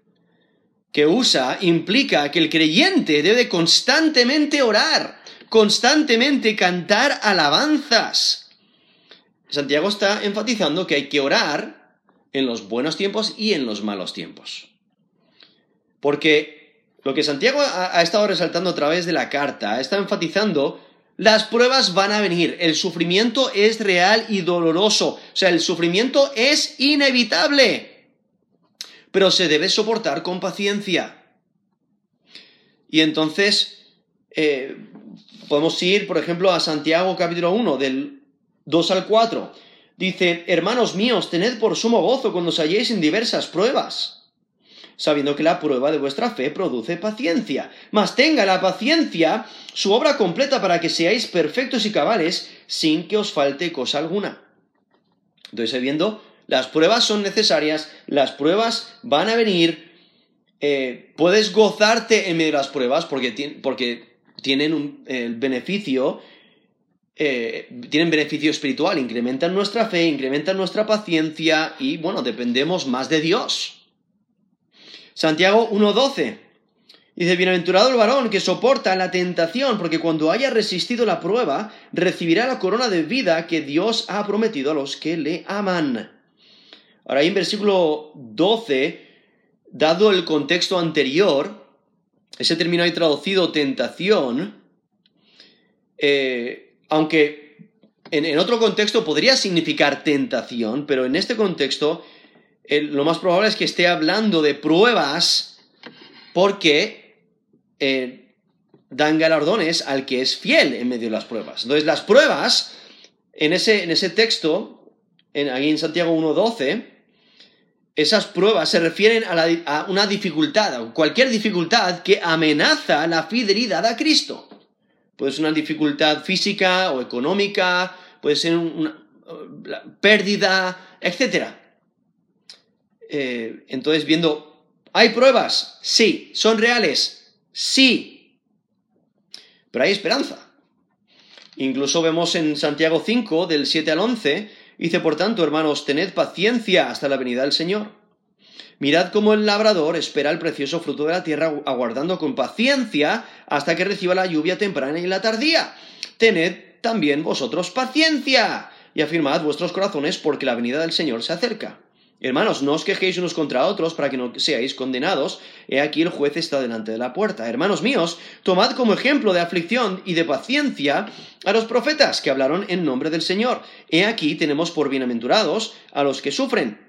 que 0.91 1.07
usa 1.07 1.57
implica 1.61 2.31
que 2.31 2.39
el 2.39 2.49
creyente 2.49 3.23
debe 3.23 3.47
constantemente 3.49 4.61
orar, 4.61 5.21
constantemente 5.49 6.55
cantar 6.55 7.19
alabanzas. 7.23 8.49
Santiago 9.49 9.89
está 9.89 10.23
enfatizando 10.23 10.87
que 10.87 10.95
hay 10.95 11.09
que 11.09 11.19
orar 11.19 11.97
en 12.33 12.45
los 12.45 12.67
buenos 12.69 12.95
tiempos 12.95 13.35
y 13.37 13.53
en 13.53 13.65
los 13.65 13.83
malos 13.83 14.13
tiempos. 14.13 14.69
Porque 15.99 16.83
lo 17.03 17.13
que 17.13 17.23
Santiago 17.23 17.61
ha, 17.61 18.01
estado 18.01 18.27
resaltando 18.27 18.69
a 18.69 18.75
través 18.75 19.05
de 19.05 19.13
la 19.13 19.29
carta 19.29 19.79
está 19.79 19.97
enfatizando 19.97 20.79
las 21.17 21.43
pruebas 21.43 21.93
van 21.93 22.11
a 22.11 22.21
venir, 22.21 22.57
el 22.59 22.75
sufrimiento 22.75 23.51
es 23.53 23.79
real 23.79 24.25
y 24.29 24.41
doloroso, 24.41 25.09
o 25.09 25.35
sea, 25.35 25.49
el 25.49 25.59
sufrimiento 25.59 26.31
es 26.35 26.79
inevitable, 26.79 28.05
pero 29.11 29.29
se 29.29 29.47
debe 29.47 29.69
soportar 29.69 30.23
con 30.23 30.39
paciencia. 30.39 31.23
Y 32.89 33.01
entonces, 33.01 33.85
eh, 34.31 34.77
podemos 35.47 35.81
ir, 35.83 36.07
por 36.07 36.17
ejemplo, 36.17 36.51
a 36.51 36.59
Santiago 36.59 37.15
capítulo 37.15 37.51
1, 37.51 37.77
del 37.77 38.21
2 38.65 38.91
al 38.91 39.05
4. 39.05 39.53
Dice, 39.97 40.45
hermanos 40.47 40.95
míos, 40.95 41.29
tened 41.29 41.59
por 41.59 41.75
sumo 41.75 42.01
gozo 42.01 42.31
cuando 42.31 42.49
os 42.49 42.59
halléis 42.59 42.89
en 42.89 43.01
diversas 43.01 43.47
pruebas 43.47 44.20
sabiendo 45.01 45.35
que 45.35 45.41
la 45.41 45.59
prueba 45.59 45.91
de 45.91 45.97
vuestra 45.97 46.29
fe 46.29 46.51
produce 46.51 46.95
paciencia. 46.95 47.71
Mas 47.89 48.15
tenga 48.15 48.45
la 48.45 48.61
paciencia 48.61 49.47
su 49.73 49.93
obra 49.93 50.15
completa 50.15 50.61
para 50.61 50.79
que 50.79 50.89
seáis 50.89 51.25
perfectos 51.25 51.87
y 51.87 51.91
cabales 51.91 52.51
sin 52.67 53.07
que 53.07 53.17
os 53.17 53.31
falte 53.33 53.71
cosa 53.71 53.97
alguna. 53.97 54.43
Entonces, 55.49 55.81
viendo, 55.81 56.23
las 56.45 56.67
pruebas 56.67 57.03
son 57.03 57.23
necesarias, 57.23 57.91
las 58.05 58.33
pruebas 58.33 58.93
van 59.01 59.29
a 59.29 59.35
venir, 59.35 59.91
eh, 60.59 61.13
puedes 61.15 61.51
gozarte 61.51 62.29
en 62.29 62.37
medio 62.37 62.51
de 62.51 62.57
las 62.59 62.67
pruebas 62.67 63.05
porque, 63.07 63.31
tienen 64.43 64.73
un 64.75 65.03
beneficio, 65.39 66.21
eh, 67.15 67.69
tienen 67.89 68.11
beneficio 68.11 68.51
espiritual, 68.51 68.99
incrementan 68.99 69.55
nuestra 69.55 69.87
fe, 69.87 70.05
incrementan 70.05 70.57
nuestra 70.57 70.85
paciencia 70.85 71.73
y, 71.79 71.97
bueno, 71.97 72.21
dependemos 72.21 72.85
más 72.85 73.09
de 73.09 73.19
Dios. 73.19 73.80
Santiago 75.13 75.69
1.12. 75.71 76.37
Dice, 77.15 77.35
bienaventurado 77.35 77.89
el 77.89 77.97
varón 77.97 78.29
que 78.29 78.39
soporta 78.39 78.95
la 78.95 79.11
tentación, 79.11 79.77
porque 79.77 79.99
cuando 79.99 80.31
haya 80.31 80.49
resistido 80.49 81.05
la 81.05 81.19
prueba, 81.19 81.73
recibirá 81.91 82.47
la 82.47 82.57
corona 82.57 82.89
de 82.89 83.03
vida 83.03 83.47
que 83.47 83.61
Dios 83.61 84.05
ha 84.07 84.25
prometido 84.25 84.71
a 84.71 84.73
los 84.73 84.95
que 84.95 85.17
le 85.17 85.43
aman. 85.47 86.11
Ahora, 87.05 87.21
ahí 87.21 87.27
en 87.27 87.33
versículo 87.33 88.11
12, 88.15 89.07
dado 89.71 90.11
el 90.11 90.23
contexto 90.23 90.79
anterior, 90.79 91.65
ese 92.37 92.55
término 92.55 92.83
ahí 92.83 92.91
traducido 92.91 93.51
tentación, 93.51 94.61
eh, 95.97 96.75
aunque 96.89 97.69
en, 98.11 98.37
otro 98.37 98.59
contexto 98.59 99.05
podría 99.05 99.37
significar 99.37 100.03
tentación, 100.03 100.85
pero 100.85 101.05
en 101.05 101.15
este 101.15 101.35
contexto 101.35 102.05
lo 102.69 103.03
más 103.03 103.19
probable 103.19 103.49
es 103.49 103.55
que 103.55 103.65
esté 103.65 103.87
hablando 103.87 104.41
de 104.41 104.53
pruebas 104.53 105.59
porque 106.33 107.17
eh, 107.79 108.35
dan 108.89 109.19
galardones 109.19 109.81
al 109.81 110.05
que 110.05 110.21
es 110.21 110.37
fiel 110.37 110.73
en 110.73 110.89
medio 110.89 111.05
de 111.05 111.11
las 111.11 111.25
pruebas. 111.25 111.63
Entonces, 111.63 111.85
las 111.85 112.01
pruebas, 112.01 112.73
en 113.33 113.53
ese, 113.53 113.83
en 113.83 113.91
ese 113.91 114.09
texto, 114.09 114.91
aquí 115.33 115.69
en 115.69 115.77
Santiago 115.77 116.15
1.12, 116.15 116.85
esas 117.95 118.25
pruebas 118.25 118.69
se 118.69 118.79
refieren 118.79 119.23
a, 119.25 119.43
a 119.65 119.85
una 119.89 120.07
dificultad, 120.07 120.93
cualquier 120.93 121.29
dificultad 121.29 122.03
que 122.03 122.19
amenaza 122.23 123.05
la 123.07 123.23
fidelidad 123.23 123.85
a 123.85 123.97
Cristo. 123.97 124.47
Puede 125.17 125.33
ser 125.33 125.41
una 125.41 125.53
dificultad 125.53 126.23
física 126.23 126.91
o 126.91 127.01
económica, 127.01 127.95
puede 128.21 128.35
ser 128.35 128.57
una 128.57 128.97
pérdida, 129.99 130.97
etcétera. 130.99 131.60
Eh, 133.13 133.65
entonces 133.67 134.05
viendo, 134.05 134.65
¿hay 134.93 135.09
pruebas? 135.09 135.79
Sí. 135.81 136.31
¿Son 136.33 136.57
reales? 136.57 137.33
Sí. 137.51 138.37
Pero 139.69 139.83
hay 139.83 139.91
esperanza. 139.91 140.47
Incluso 141.57 142.01
vemos 142.01 142.35
en 142.35 142.55
Santiago 142.55 143.03
5, 143.05 143.47
del 143.47 143.67
7 143.67 143.91
al 143.91 143.99
11, 143.99 144.49
dice, 144.77 145.01
por 145.01 145.17
tanto, 145.17 145.43
hermanos, 145.43 145.83
tened 145.83 146.13
paciencia 146.13 146.89
hasta 146.89 147.09
la 147.09 147.17
venida 147.17 147.41
del 147.41 147.51
Señor. 147.51 147.91
Mirad 148.79 149.11
cómo 149.11 149.33
el 149.33 149.45
labrador 149.45 149.97
espera 149.97 150.31
el 150.31 150.39
precioso 150.39 150.79
fruto 150.79 151.05
de 151.05 151.11
la 151.11 151.25
tierra, 151.25 151.53
aguardando 151.65 152.17
con 152.17 152.33
paciencia 152.33 153.25
hasta 153.45 153.75
que 153.75 153.83
reciba 153.83 154.15
la 154.15 154.25
lluvia 154.25 154.57
temprana 154.57 154.97
y 154.97 155.05
la 155.05 155.21
tardía. 155.21 155.75
Tened 156.17 156.79
también 156.79 157.23
vosotros 157.23 157.71
paciencia 157.71 158.71
y 158.95 159.01
afirmad 159.01 159.43
vuestros 159.43 159.73
corazones 159.73 160.17
porque 160.17 160.45
la 160.45 160.55
venida 160.55 160.79
del 160.79 160.93
Señor 160.93 161.21
se 161.23 161.33
acerca. 161.33 161.80
Hermanos, 162.23 162.61
no 162.61 162.73
os 162.73 162.85
quejéis 162.85 163.17
unos 163.17 163.33
contra 163.33 163.65
otros 163.65 163.95
para 163.95 164.11
que 164.11 164.17
no 164.17 164.31
seáis 164.37 164.75
condenados. 164.75 165.41
He 165.67 165.81
aquí 165.81 166.03
el 166.03 166.09
juez 166.09 166.37
está 166.37 166.61
delante 166.61 166.91
de 166.91 166.99
la 166.99 167.13
puerta. 167.13 167.49
Hermanos 167.49 167.81
míos, 167.81 168.19
tomad 168.43 168.73
como 168.73 168.93
ejemplo 168.93 169.33
de 169.33 169.39
aflicción 169.39 170.03
y 170.05 170.13
de 170.13 170.23
paciencia 170.23 171.07
a 171.43 171.51
los 171.51 171.65
profetas 171.65 172.21
que 172.21 172.29
hablaron 172.29 172.65
en 172.69 172.85
nombre 172.85 173.09
del 173.09 173.23
Señor. 173.23 173.63
He 173.89 174.05
aquí 174.05 174.35
tenemos 174.35 174.69
por 174.69 174.89
bienaventurados 174.89 175.73
a 175.93 176.03
los 176.03 176.21
que 176.21 176.31
sufren. 176.31 176.79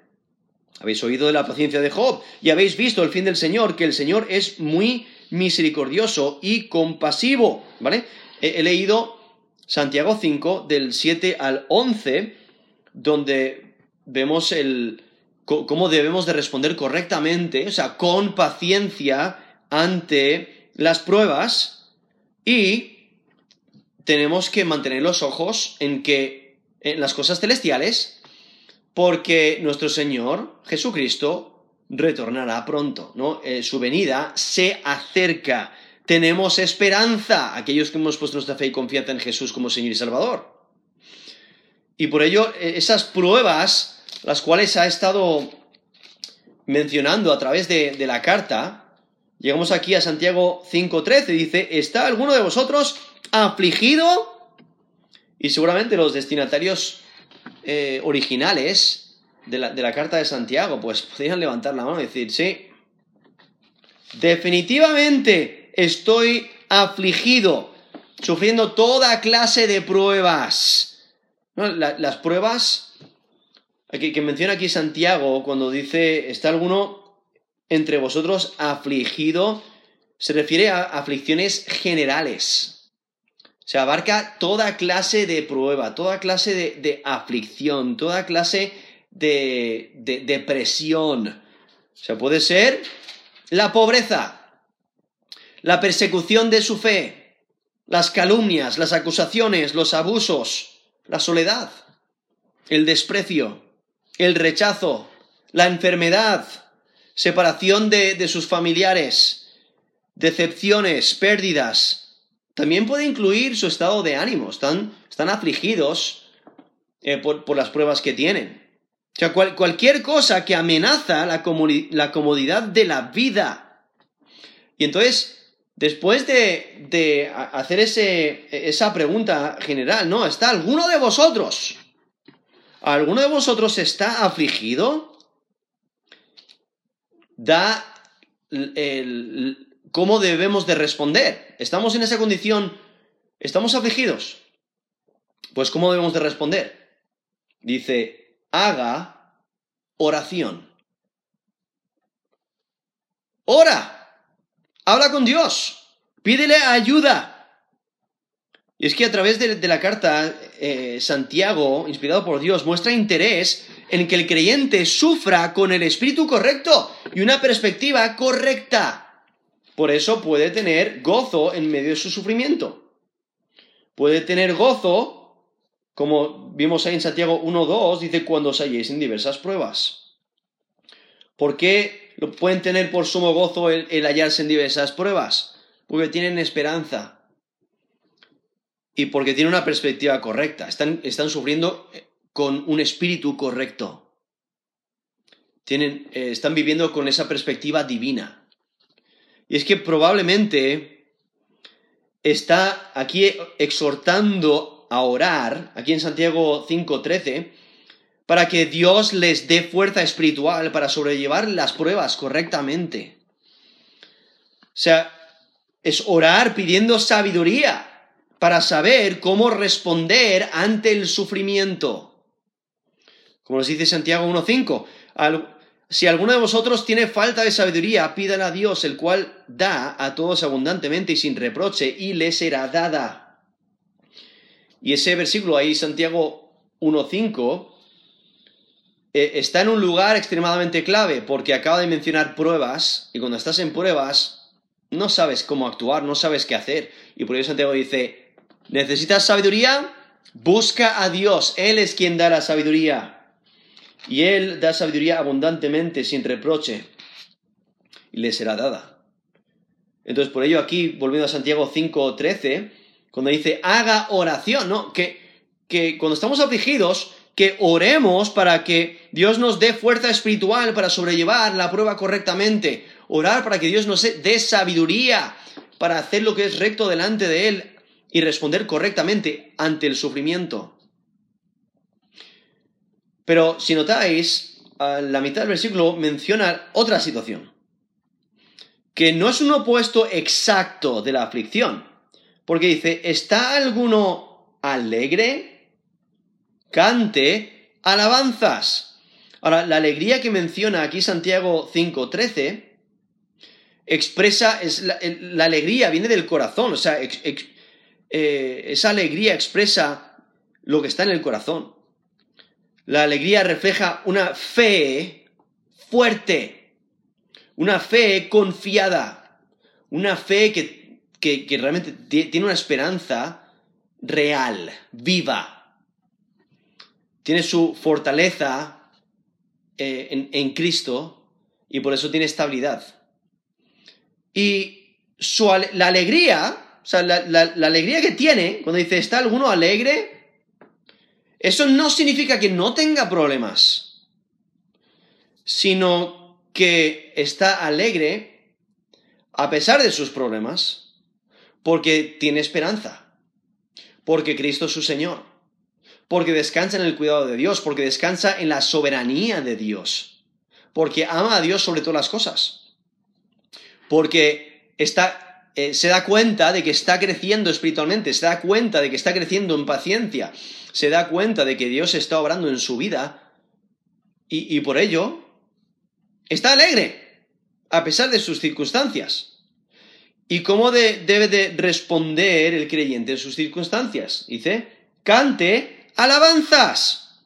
Habéis 0.80 1.02
oído 1.02 1.26
de 1.26 1.32
la 1.32 1.46
paciencia 1.46 1.80
de 1.80 1.88
Job 1.88 2.20
y 2.42 2.50
habéis 2.50 2.76
visto 2.76 3.02
el 3.02 3.08
fin 3.08 3.24
del 3.24 3.36
Señor, 3.36 3.74
que 3.74 3.84
el 3.84 3.94
Señor 3.94 4.26
es 4.28 4.60
muy 4.60 5.06
misericordioso 5.30 6.40
y 6.42 6.68
compasivo. 6.68 7.64
¿Vale? 7.80 8.04
He, 8.42 8.60
he 8.60 8.62
leído 8.62 9.18
Santiago 9.66 10.18
5 10.20 10.66
del 10.68 10.92
7 10.92 11.38
al 11.40 11.64
11, 11.70 12.36
donde 12.92 13.72
vemos 14.04 14.52
el, 14.52 15.02
cómo 15.44 15.88
debemos 15.88 16.26
de 16.26 16.32
responder 16.32 16.76
correctamente, 16.76 17.66
o 17.66 17.72
sea, 17.72 17.96
con 17.96 18.34
paciencia 18.34 19.61
ante 19.70 20.70
las 20.75 21.00
pruebas 21.00 21.90
y 22.44 23.08
tenemos 24.04 24.50
que 24.50 24.64
mantener 24.64 25.02
los 25.02 25.22
ojos 25.22 25.76
en 25.80 26.02
que 26.02 26.58
en 26.80 27.00
las 27.00 27.14
cosas 27.14 27.40
celestiales 27.40 28.22
porque 28.94 29.58
nuestro 29.62 29.88
Señor 29.88 30.61
Jesucristo 30.66 31.64
retornará 31.88 32.64
pronto, 32.64 33.12
¿no? 33.14 33.40
Eh, 33.44 33.62
su 33.62 33.78
venida 33.78 34.32
se 34.34 34.80
acerca. 34.84 35.75
Tenemos 36.06 36.58
esperanza, 36.58 37.56
aquellos 37.56 37.90
que 37.90 37.99
hemos 37.99 38.16
puesto 38.16 38.37
nuestra 38.37 38.56
fe 38.56 38.66
y 38.66 38.72
confianza 38.72 39.12
en 39.12 39.20
Jesús 39.20 39.52
como 39.52 39.70
Señor 39.70 39.92
y 39.92 39.94
Salvador. 39.94 40.52
Y 41.96 42.08
por 42.08 42.22
ello, 42.22 42.52
eh, 42.58 42.75
esas 42.76 43.04
pruebas 43.04 44.01
las 44.23 44.41
cuales 44.41 44.76
ha 44.76 44.87
estado 44.87 45.50
mencionando 46.67 47.33
a 47.33 47.38
través 47.38 47.69
de, 47.69 47.97
la 48.07 48.23
carta, 48.23 48.85
llegamos 49.38 49.73
aquí 49.73 49.95
a 49.95 50.00
Santiago 50.00 50.62
5.13, 50.71 51.26
dice, 51.26 51.69
¿está 51.73 52.07
alguno 52.07 52.33
de 52.33 52.43
vosotros 52.43 52.97
afligido? 53.33 54.50
Y 55.38 55.50
seguramente 55.50 55.97
los 55.97 56.12
destinatarios 56.12 57.00
eh, 57.64 58.00
originales 58.05 59.17
de 59.47 59.59
la, 59.59 59.93
carta 59.93 60.19
de 60.19 60.25
Santiago, 60.25 60.81
pues 60.81 61.02
podrían 61.02 61.41
levantar 61.41 61.75
la 61.75 61.85
mano 61.85 62.00
y 62.00 62.05
decir, 62.05 62.31
sí, 62.31 62.69
definitivamente 64.21 65.73
estoy 65.75 66.49
afligido, 66.69 67.75
sufriendo 68.23 68.73
toda 68.73 69.21
clase 69.21 69.67
de 69.67 69.83
pruebas. 69.83 71.00
las 71.57 72.17
pruebas 72.19 72.91
que, 73.99 74.22
menciona 74.22 74.54
aquí 74.54 74.68
Santiago 74.68 75.42
cuando 75.44 75.70
dice, 75.70 76.30
¿está 76.30 76.49
alguno 76.49 77.20
entre 77.68 77.99
vosotros 77.99 78.54
afligido? 78.56 79.62
Se 80.16 80.32
refiere 80.32 80.70
a 80.70 80.82
aflicciones 80.82 81.66
generales. 81.66 82.90
Se 83.64 83.78
abarca 83.78 84.37
toda 84.38 84.76
clase 84.76 85.26
de 85.26 85.42
prueba, 85.42 85.94
toda 85.94 86.20
clase 86.20 86.54
de, 86.54 87.02
aflicción, 87.04 87.96
toda 87.96 88.25
clase 88.25 88.72
de, 89.11 89.92
de 89.96 90.20
depresión. 90.20 91.28
O 91.28 91.96
sea, 91.96 92.16
puede 92.16 92.40
ser 92.40 92.82
la 93.50 93.72
pobreza, 93.72 94.40
la 95.61 95.80
persecución 95.80 96.49
de 96.49 96.62
su 96.62 96.78
fe, 96.78 97.37
las 97.87 98.11
calumnias, 98.11 98.78
las 98.78 98.94
acusaciones, 98.94 99.75
los 99.75 99.92
abusos, 99.92 100.80
la 101.06 101.20
soledad, 101.20 101.70
el 102.68 102.87
desprecio, 102.87 103.72
el 104.19 104.35
rechazo, 104.35 105.09
la 105.52 105.66
enfermedad, 105.66 106.47
separación 107.14 107.90
de, 107.90 108.28
sus 108.28 108.47
familiares, 108.47 109.49
decepciones, 110.14 111.14
pérdidas, 111.14 112.19
también 112.54 112.87
puede 112.87 113.04
incluir 113.04 113.57
su 113.57 113.66
estado 113.66 114.02
de 114.02 114.16
ánimo. 114.16 114.50
Están, 114.50 114.95
están 115.09 115.28
afligidos 115.28 116.26
eh, 117.02 117.19
por, 117.19 117.57
las 117.57 117.71
pruebas 117.71 118.00
que 118.00 118.12
tienen. 118.12 118.71
O 119.14 119.19
sea, 119.19 119.33
cualquier 119.33 120.02
cosa 120.02 120.45
que 120.45 120.54
amenaza 120.54 121.26
la, 121.26 121.42
la, 121.90 122.12
comodidad 122.12 122.62
de 122.62 122.85
la 122.85 123.02
vida. 123.02 123.87
Y 124.78 124.85
entonces, 124.85 125.52
después 125.76 126.26
de, 126.26 126.87
de 126.88 127.31
hacer 127.52 127.81
ese, 127.81 128.49
esa 128.50 128.92
pregunta 128.95 129.59
general, 129.61 130.09
¿no? 130.09 130.26
¿Está 130.26 130.49
alguno 130.49 130.88
de 130.88 130.99
vosotros? 130.99 131.76
¿Alguno 132.82 133.20
de 133.20 133.28
vosotros 133.28 133.78
está 133.78 134.24
afligido? 134.24 135.16
Da 137.36 137.84
el, 138.50 139.78
¿cómo 139.92 140.18
debemos 140.18 140.66
de 140.66 140.74
responder? 140.74 141.54
¿Estamos 141.60 141.94
en 141.94 142.02
esa 142.02 142.18
condición? 142.18 142.76
¿Estamos 143.38 143.74
afligidos? 143.74 144.38
Pues 145.54 145.70
¿cómo 145.70 145.92
debemos 145.92 146.12
de 146.12 146.20
responder? 146.20 146.98
Dice, 147.60 148.38
haga 148.50 149.32
oración. 149.96 150.68
Ora. 153.44 153.98
Habla 154.84 155.12
con 155.12 155.24
Dios. 155.24 155.86
Pídele 156.22 156.56
ayuda. 156.56 157.31
Y 158.82 158.86
es 158.86 158.96
que 158.96 159.04
a 159.04 159.12
través 159.12 159.38
de, 159.38 159.68
la 159.68 159.78
carta, 159.78 160.34
eh, 160.58 160.98
Santiago, 161.00 161.84
inspirado 161.86 162.24
por 162.24 162.40
Dios, 162.40 162.66
muestra 162.66 162.90
interés 162.90 163.68
en 163.90 164.08
que 164.08 164.16
el 164.16 164.26
creyente 164.26 164.84
sufra 164.86 165.54
con 165.54 165.70
el 165.70 165.84
espíritu 165.84 166.26
correcto 166.26 166.90
y 167.14 167.20
una 167.20 167.40
perspectiva 167.40 168.16
correcta. 168.16 169.22
Por 169.76 169.92
eso 169.92 170.20
puede 170.20 170.50
tener 170.50 171.00
gozo 171.00 171.54
en 171.54 171.70
medio 171.70 171.90
de 171.90 171.96
su 171.96 172.10
sufrimiento. 172.10 172.90
Puede 173.94 174.20
tener 174.20 174.54
gozo, 174.54 175.36
como 175.94 176.50
vimos 176.50 176.84
ahí 176.84 176.94
en 176.94 177.02
Santiago 177.02 177.40
1.2, 177.40 178.00
dice, 178.00 178.24
cuando 178.24 178.48
os 178.48 178.60
halléis 178.60 178.90
en 178.90 178.98
diversas 178.98 179.38
pruebas. 179.38 180.16
¿Por 181.36 181.56
qué 181.56 182.14
lo 182.16 182.32
pueden 182.32 182.62
tener 182.62 182.90
por 182.90 183.06
sumo 183.06 183.32
gozo 183.32 183.70
el, 183.70 184.04
hallarse 184.04 184.42
en 184.42 184.48
diversas 184.48 184.90
pruebas? 184.90 185.54
Porque 185.86 186.08
tienen 186.08 186.40
esperanza. 186.40 187.22
Y 188.94 189.06
porque 189.06 189.34
tienen 189.34 189.52
una 189.52 189.64
perspectiva 189.64 190.20
correcta. 190.20 190.68
Están, 190.68 191.00
están 191.02 191.30
sufriendo 191.30 191.90
eh, 191.92 192.04
con 192.32 192.64
un 192.66 192.80
espíritu 192.80 193.37
correcto. 193.37 194.14
Tienen, 195.64 196.08
eh, 196.12 196.30
están 196.30 196.54
viviendo 196.54 196.92
con 196.92 197.08
esa 197.08 197.28
perspectiva 197.28 197.84
divina. 197.84 198.46
Y 199.49 199.56
es 199.56 199.64
que 199.64 199.76
probablemente 199.76 201.14
está 202.22 202.90
aquí 202.94 203.34
exhortando 203.58 204.87
a 204.90 205.00
orar, 205.02 205.72
aquí 205.75 205.92
en 205.92 206.00
Santiago 206.00 206.66
5:13, 206.66 207.52
para 208.26 208.49
que 208.49 208.66
Dios 208.66 209.12
les 209.12 209.49
dé 209.49 209.62
fuerza 209.62 210.02
espiritual 210.02 210.70
para 210.70 210.88
sobrellevar 210.88 211.49
las 211.49 211.72
pruebas 211.72 212.16
correctamente. 212.16 213.18
O 214.62 214.75
sea, 214.75 215.12
es 215.82 216.04
orar 216.06 216.54
pidiendo 216.54 216.99
sabiduría 216.99 217.91
para 218.42 218.61
saber 218.61 219.20
cómo 219.20 219.50
responder 219.50 220.49
ante 220.52 220.90
el 220.90 221.06
sufrimiento. 221.06 222.26
Como 223.44 223.61
nos 223.61 223.68
dice 223.68 223.87
Santiago 223.87 224.26
1.5, 224.26 224.84
si 225.88 226.08
alguno 226.08 226.32
de 226.32 226.40
vosotros 226.40 226.84
tiene 226.84 227.06
falta 227.06 227.44
de 227.44 227.52
sabiduría, 227.52 228.16
pídala 228.16 228.46
a 228.46 228.50
Dios, 228.50 228.82
el 228.82 228.96
cual 228.96 229.44
da 229.46 229.94
a 229.96 230.16
todos 230.16 230.42
abundantemente 230.42 231.12
y 231.12 231.16
sin 231.16 231.37
reproche, 231.37 231.94
y 231.96 232.14
le 232.14 232.32
será 232.32 232.66
dada. 232.66 233.44
Y 234.80 234.92
ese 234.94 235.14
versículo 235.14 235.56
ahí, 235.56 235.76
Santiago 235.76 236.52
1.5, 236.80 237.69
eh, 239.14 239.30
está 239.34 239.60
en 239.60 239.69
un 239.69 239.80
lugar 239.80 240.17
extremadamente 240.17 240.82
clave, 240.82 241.23
porque 241.23 241.54
acaba 241.54 241.78
de 241.78 241.86
mencionar 241.86 242.34
pruebas, 242.34 243.08
y 243.12 243.21
cuando 243.21 243.36
estás 243.36 243.60
en 243.60 243.73
pruebas, 243.73 244.50
no 244.90 245.08
sabes 245.08 245.45
cómo 245.45 245.69
actuar, 245.69 246.02
no 246.02 246.17
sabes 246.17 246.45
qué 246.45 246.56
hacer. 246.56 246.90
Y 247.14 247.25
por 247.25 247.36
eso 247.36 247.49
Santiago 247.49 247.71
dice, 247.71 248.22
¿necesitas 248.68 249.26
sabiduría? 249.26 249.92
Busca 250.34 251.02
a 251.02 251.10
Dios, 251.10 251.54
Él 251.56 251.78
es 251.78 251.94
quien 251.94 252.16
da 252.16 252.30
la 252.30 252.40
sabiduría 252.40 253.22
y 254.08 254.22
Él 254.22 254.60
da 254.60 254.72
sabiduría 254.72 255.18
abundantemente, 255.18 256.04
sin 256.04 256.25
reproche, 256.25 256.84
y 258.10 258.20
le 258.20 258.32
será 258.32 258.56
dada. 258.56 258.98
Entonces, 260.04 260.32
por 260.32 260.42
ello 260.42 260.58
aquí, 260.58 260.88
volviendo 260.88 261.26
a 261.26 261.28
Santiago 261.28 261.70
5.13, 261.72 262.70
cuando 263.10 263.30
dice, 263.30 263.60
haga 263.62 264.08
oración, 264.10 264.68
¿no? 264.68 264.92
Que, 264.92 265.20
que 265.68 265.98
cuando 265.98 266.14
estamos 266.14 266.40
afligidos, 266.40 267.12
que 267.34 267.56
oremos 267.60 268.30
para 268.30 268.64
que 268.64 269.08
Dios 269.12 269.38
nos 269.38 269.60
dé 269.60 269.72
fuerza 269.72 270.10
espiritual 270.10 270.75
para 270.75 270.90
sobrellevar 270.90 271.54
la 271.54 271.70
prueba 271.70 271.96
correctamente. 271.96 272.86
Orar 273.08 273.44
para 273.44 273.58
que 273.58 273.68
Dios 273.68 273.86
nos 273.86 274.02
dé 274.02 274.38
sabiduría 274.38 275.34
para 275.78 275.98
hacer 275.98 276.22
lo 276.22 276.34
que 276.34 276.44
es 276.44 276.58
recto 276.58 276.88
delante 276.88 277.28
de 277.28 277.48
Él 277.48 277.72
y 278.12 278.20
responder 278.20 278.66
correctamente 278.66 279.54
ante 279.56 279.86
el 279.86 279.96
sufrimiento. 279.96 280.78
Pero 283.25 283.58
si 283.58 283.75
notáis, 283.75 284.62
a 284.78 285.00
la 285.00 285.20
mitad 285.20 285.42
del 285.42 285.48
versículo 285.48 285.96
menciona 285.96 286.68
otra 286.75 287.00
situación, 287.00 287.52
que 288.94 289.14
no 289.14 289.30
es 289.30 289.40
un 289.40 289.50
opuesto 289.50 290.06
exacto 290.10 291.00
de 291.00 291.12
la 291.12 291.22
aflicción, 291.22 291.84
porque 292.44 292.66
dice, 292.66 293.00
¿está 293.04 293.56
alguno 293.56 294.58
alegre? 294.60 295.70
Cante 296.70 297.78
alabanzas. 297.82 298.98
Ahora, 299.40 299.66
la 299.66 299.76
alegría 299.76 300.20
que 300.20 300.30
menciona 300.30 300.82
aquí 300.82 301.00
Santiago 301.00 301.70
5.13 301.72 302.72
expresa, 303.86 304.60
es 304.62 304.82
la, 304.82 305.44
alegría 305.44 305.90
viene 305.90 306.08
del 306.08 306.26
corazón, 306.26 306.72
o 306.72 306.76
sea, 306.76 306.98
eh, 308.14 308.64
esa 308.66 308.90
alegría 308.90 309.32
expresa 309.32 310.18
lo 310.64 310.82
que 310.82 310.88
está 310.88 311.02
en 311.04 311.08
el 311.08 311.22
corazón. 311.22 311.75
La 312.84 313.04
alegría 313.04 313.42
refleja 313.42 314.02
una 314.04 314.34
fe 314.34 315.30
fuerte, 315.88 316.75
una 317.56 317.80
fe 317.80 318.28
confiada, 318.28 319.40
una 319.88 320.16
fe 320.16 320.52
que, 320.52 321.58
realmente 321.58 321.92
tiene 321.92 322.44
una 322.44 322.52
esperanza 322.52 323.50
real, 324.02 324.70
viva. 324.90 325.75
Tiene 327.22 327.42
su 327.42 327.75
fortaleza 327.75 328.90
eh, 329.78 330.28
en, 330.32 330.52
Cristo 330.52 331.30
y 331.66 331.80
por 331.80 331.94
eso 331.94 332.10
tiene 332.10 332.26
estabilidad. 332.26 333.00
Y 334.34 334.98
la 335.72 335.86
alegría, 335.86 336.72
o 336.82 336.86
sea, 336.86 337.02
la, 337.02 337.21
la 337.26 337.66
alegría 337.66 338.00
que 338.00 338.12
tiene, 338.12 338.60
cuando 338.62 338.78
dice, 338.78 338.99
¿está 338.99 339.18
alguno 339.18 339.49
alegre? 339.49 340.23
Eso 341.38 341.66
no 341.66 341.90
significa 341.90 342.40
que 342.40 342.49
no 342.50 342.75
tenga 342.75 343.08
problemas, 343.08 344.08
sino 345.45 346.40
que 346.52 347.12
está 347.16 347.66
alegre 347.66 348.32
a 349.32 349.50
pesar 349.50 349.82
de 349.82 349.90
sus 349.90 350.10
problemas, 350.10 350.95
porque 351.62 352.16
tiene 352.21 352.40
esperanza, 352.40 353.06
porque 354.04 354.36
Cristo 354.36 354.66
es 354.66 354.73
su 354.73 354.82
Señor, 354.82 355.25
porque 356.08 356.32
descansa 356.32 356.76
en 356.76 356.84
el 356.84 356.97
cuidado 356.97 357.26
de 357.26 357.36
Dios, 357.36 357.60
porque 357.60 357.82
descansa 357.82 358.38
en 358.38 358.49
la 358.49 358.60
soberanía 358.60 359.40
de 359.40 359.56
Dios, 359.56 360.25
porque 360.73 361.06
ama 361.06 361.36
a 361.36 361.40
Dios 361.40 361.62
sobre 361.62 361.80
todas 361.80 361.95
las 361.95 362.08
cosas, 362.08 362.75
porque 363.88 364.73
está, 364.78 365.31
eh, 365.54 365.75
se 365.75 365.88
da 365.88 366.04
cuenta 366.04 366.52
de 366.52 366.62
que 366.62 366.71
está 366.71 366.99
creciendo 366.99 367.50
espiritualmente, 367.50 368.15
se 368.15 368.25
da 368.25 368.41
cuenta 368.41 368.80
de 368.80 368.88
que 368.88 368.97
está 368.97 369.12
creciendo 369.12 369.54
en 369.54 369.67
paciencia, 369.67 370.32
se 370.73 370.88
da 370.88 371.08
cuenta 371.08 371.45
de 371.45 371.58
que 371.58 371.69
Dios 371.69 371.95
está 371.95 372.19
obrando 372.21 372.49
en 372.49 372.58
su 372.58 372.78
vida 372.78 373.34
y, 374.28 374.60
por 374.60 374.78
ello 374.78 375.28
está 376.30 376.52
alegre, 376.52 377.26
a 377.69 377.84
pesar 377.84 378.08
de 378.08 378.19
sus 378.19 378.41
circunstancias. 378.41 379.41
¿Y 380.26 380.43
cómo 380.43 380.71
debe 380.71 381.28
de 381.28 381.52
responder 381.54 382.54
el 382.54 382.67
creyente 382.67 383.12
en 383.12 383.19
sus 383.19 383.34
circunstancias? 383.34 384.25
Dice, 384.28 384.69
cante 385.02 385.91
alabanzas. 385.97 387.21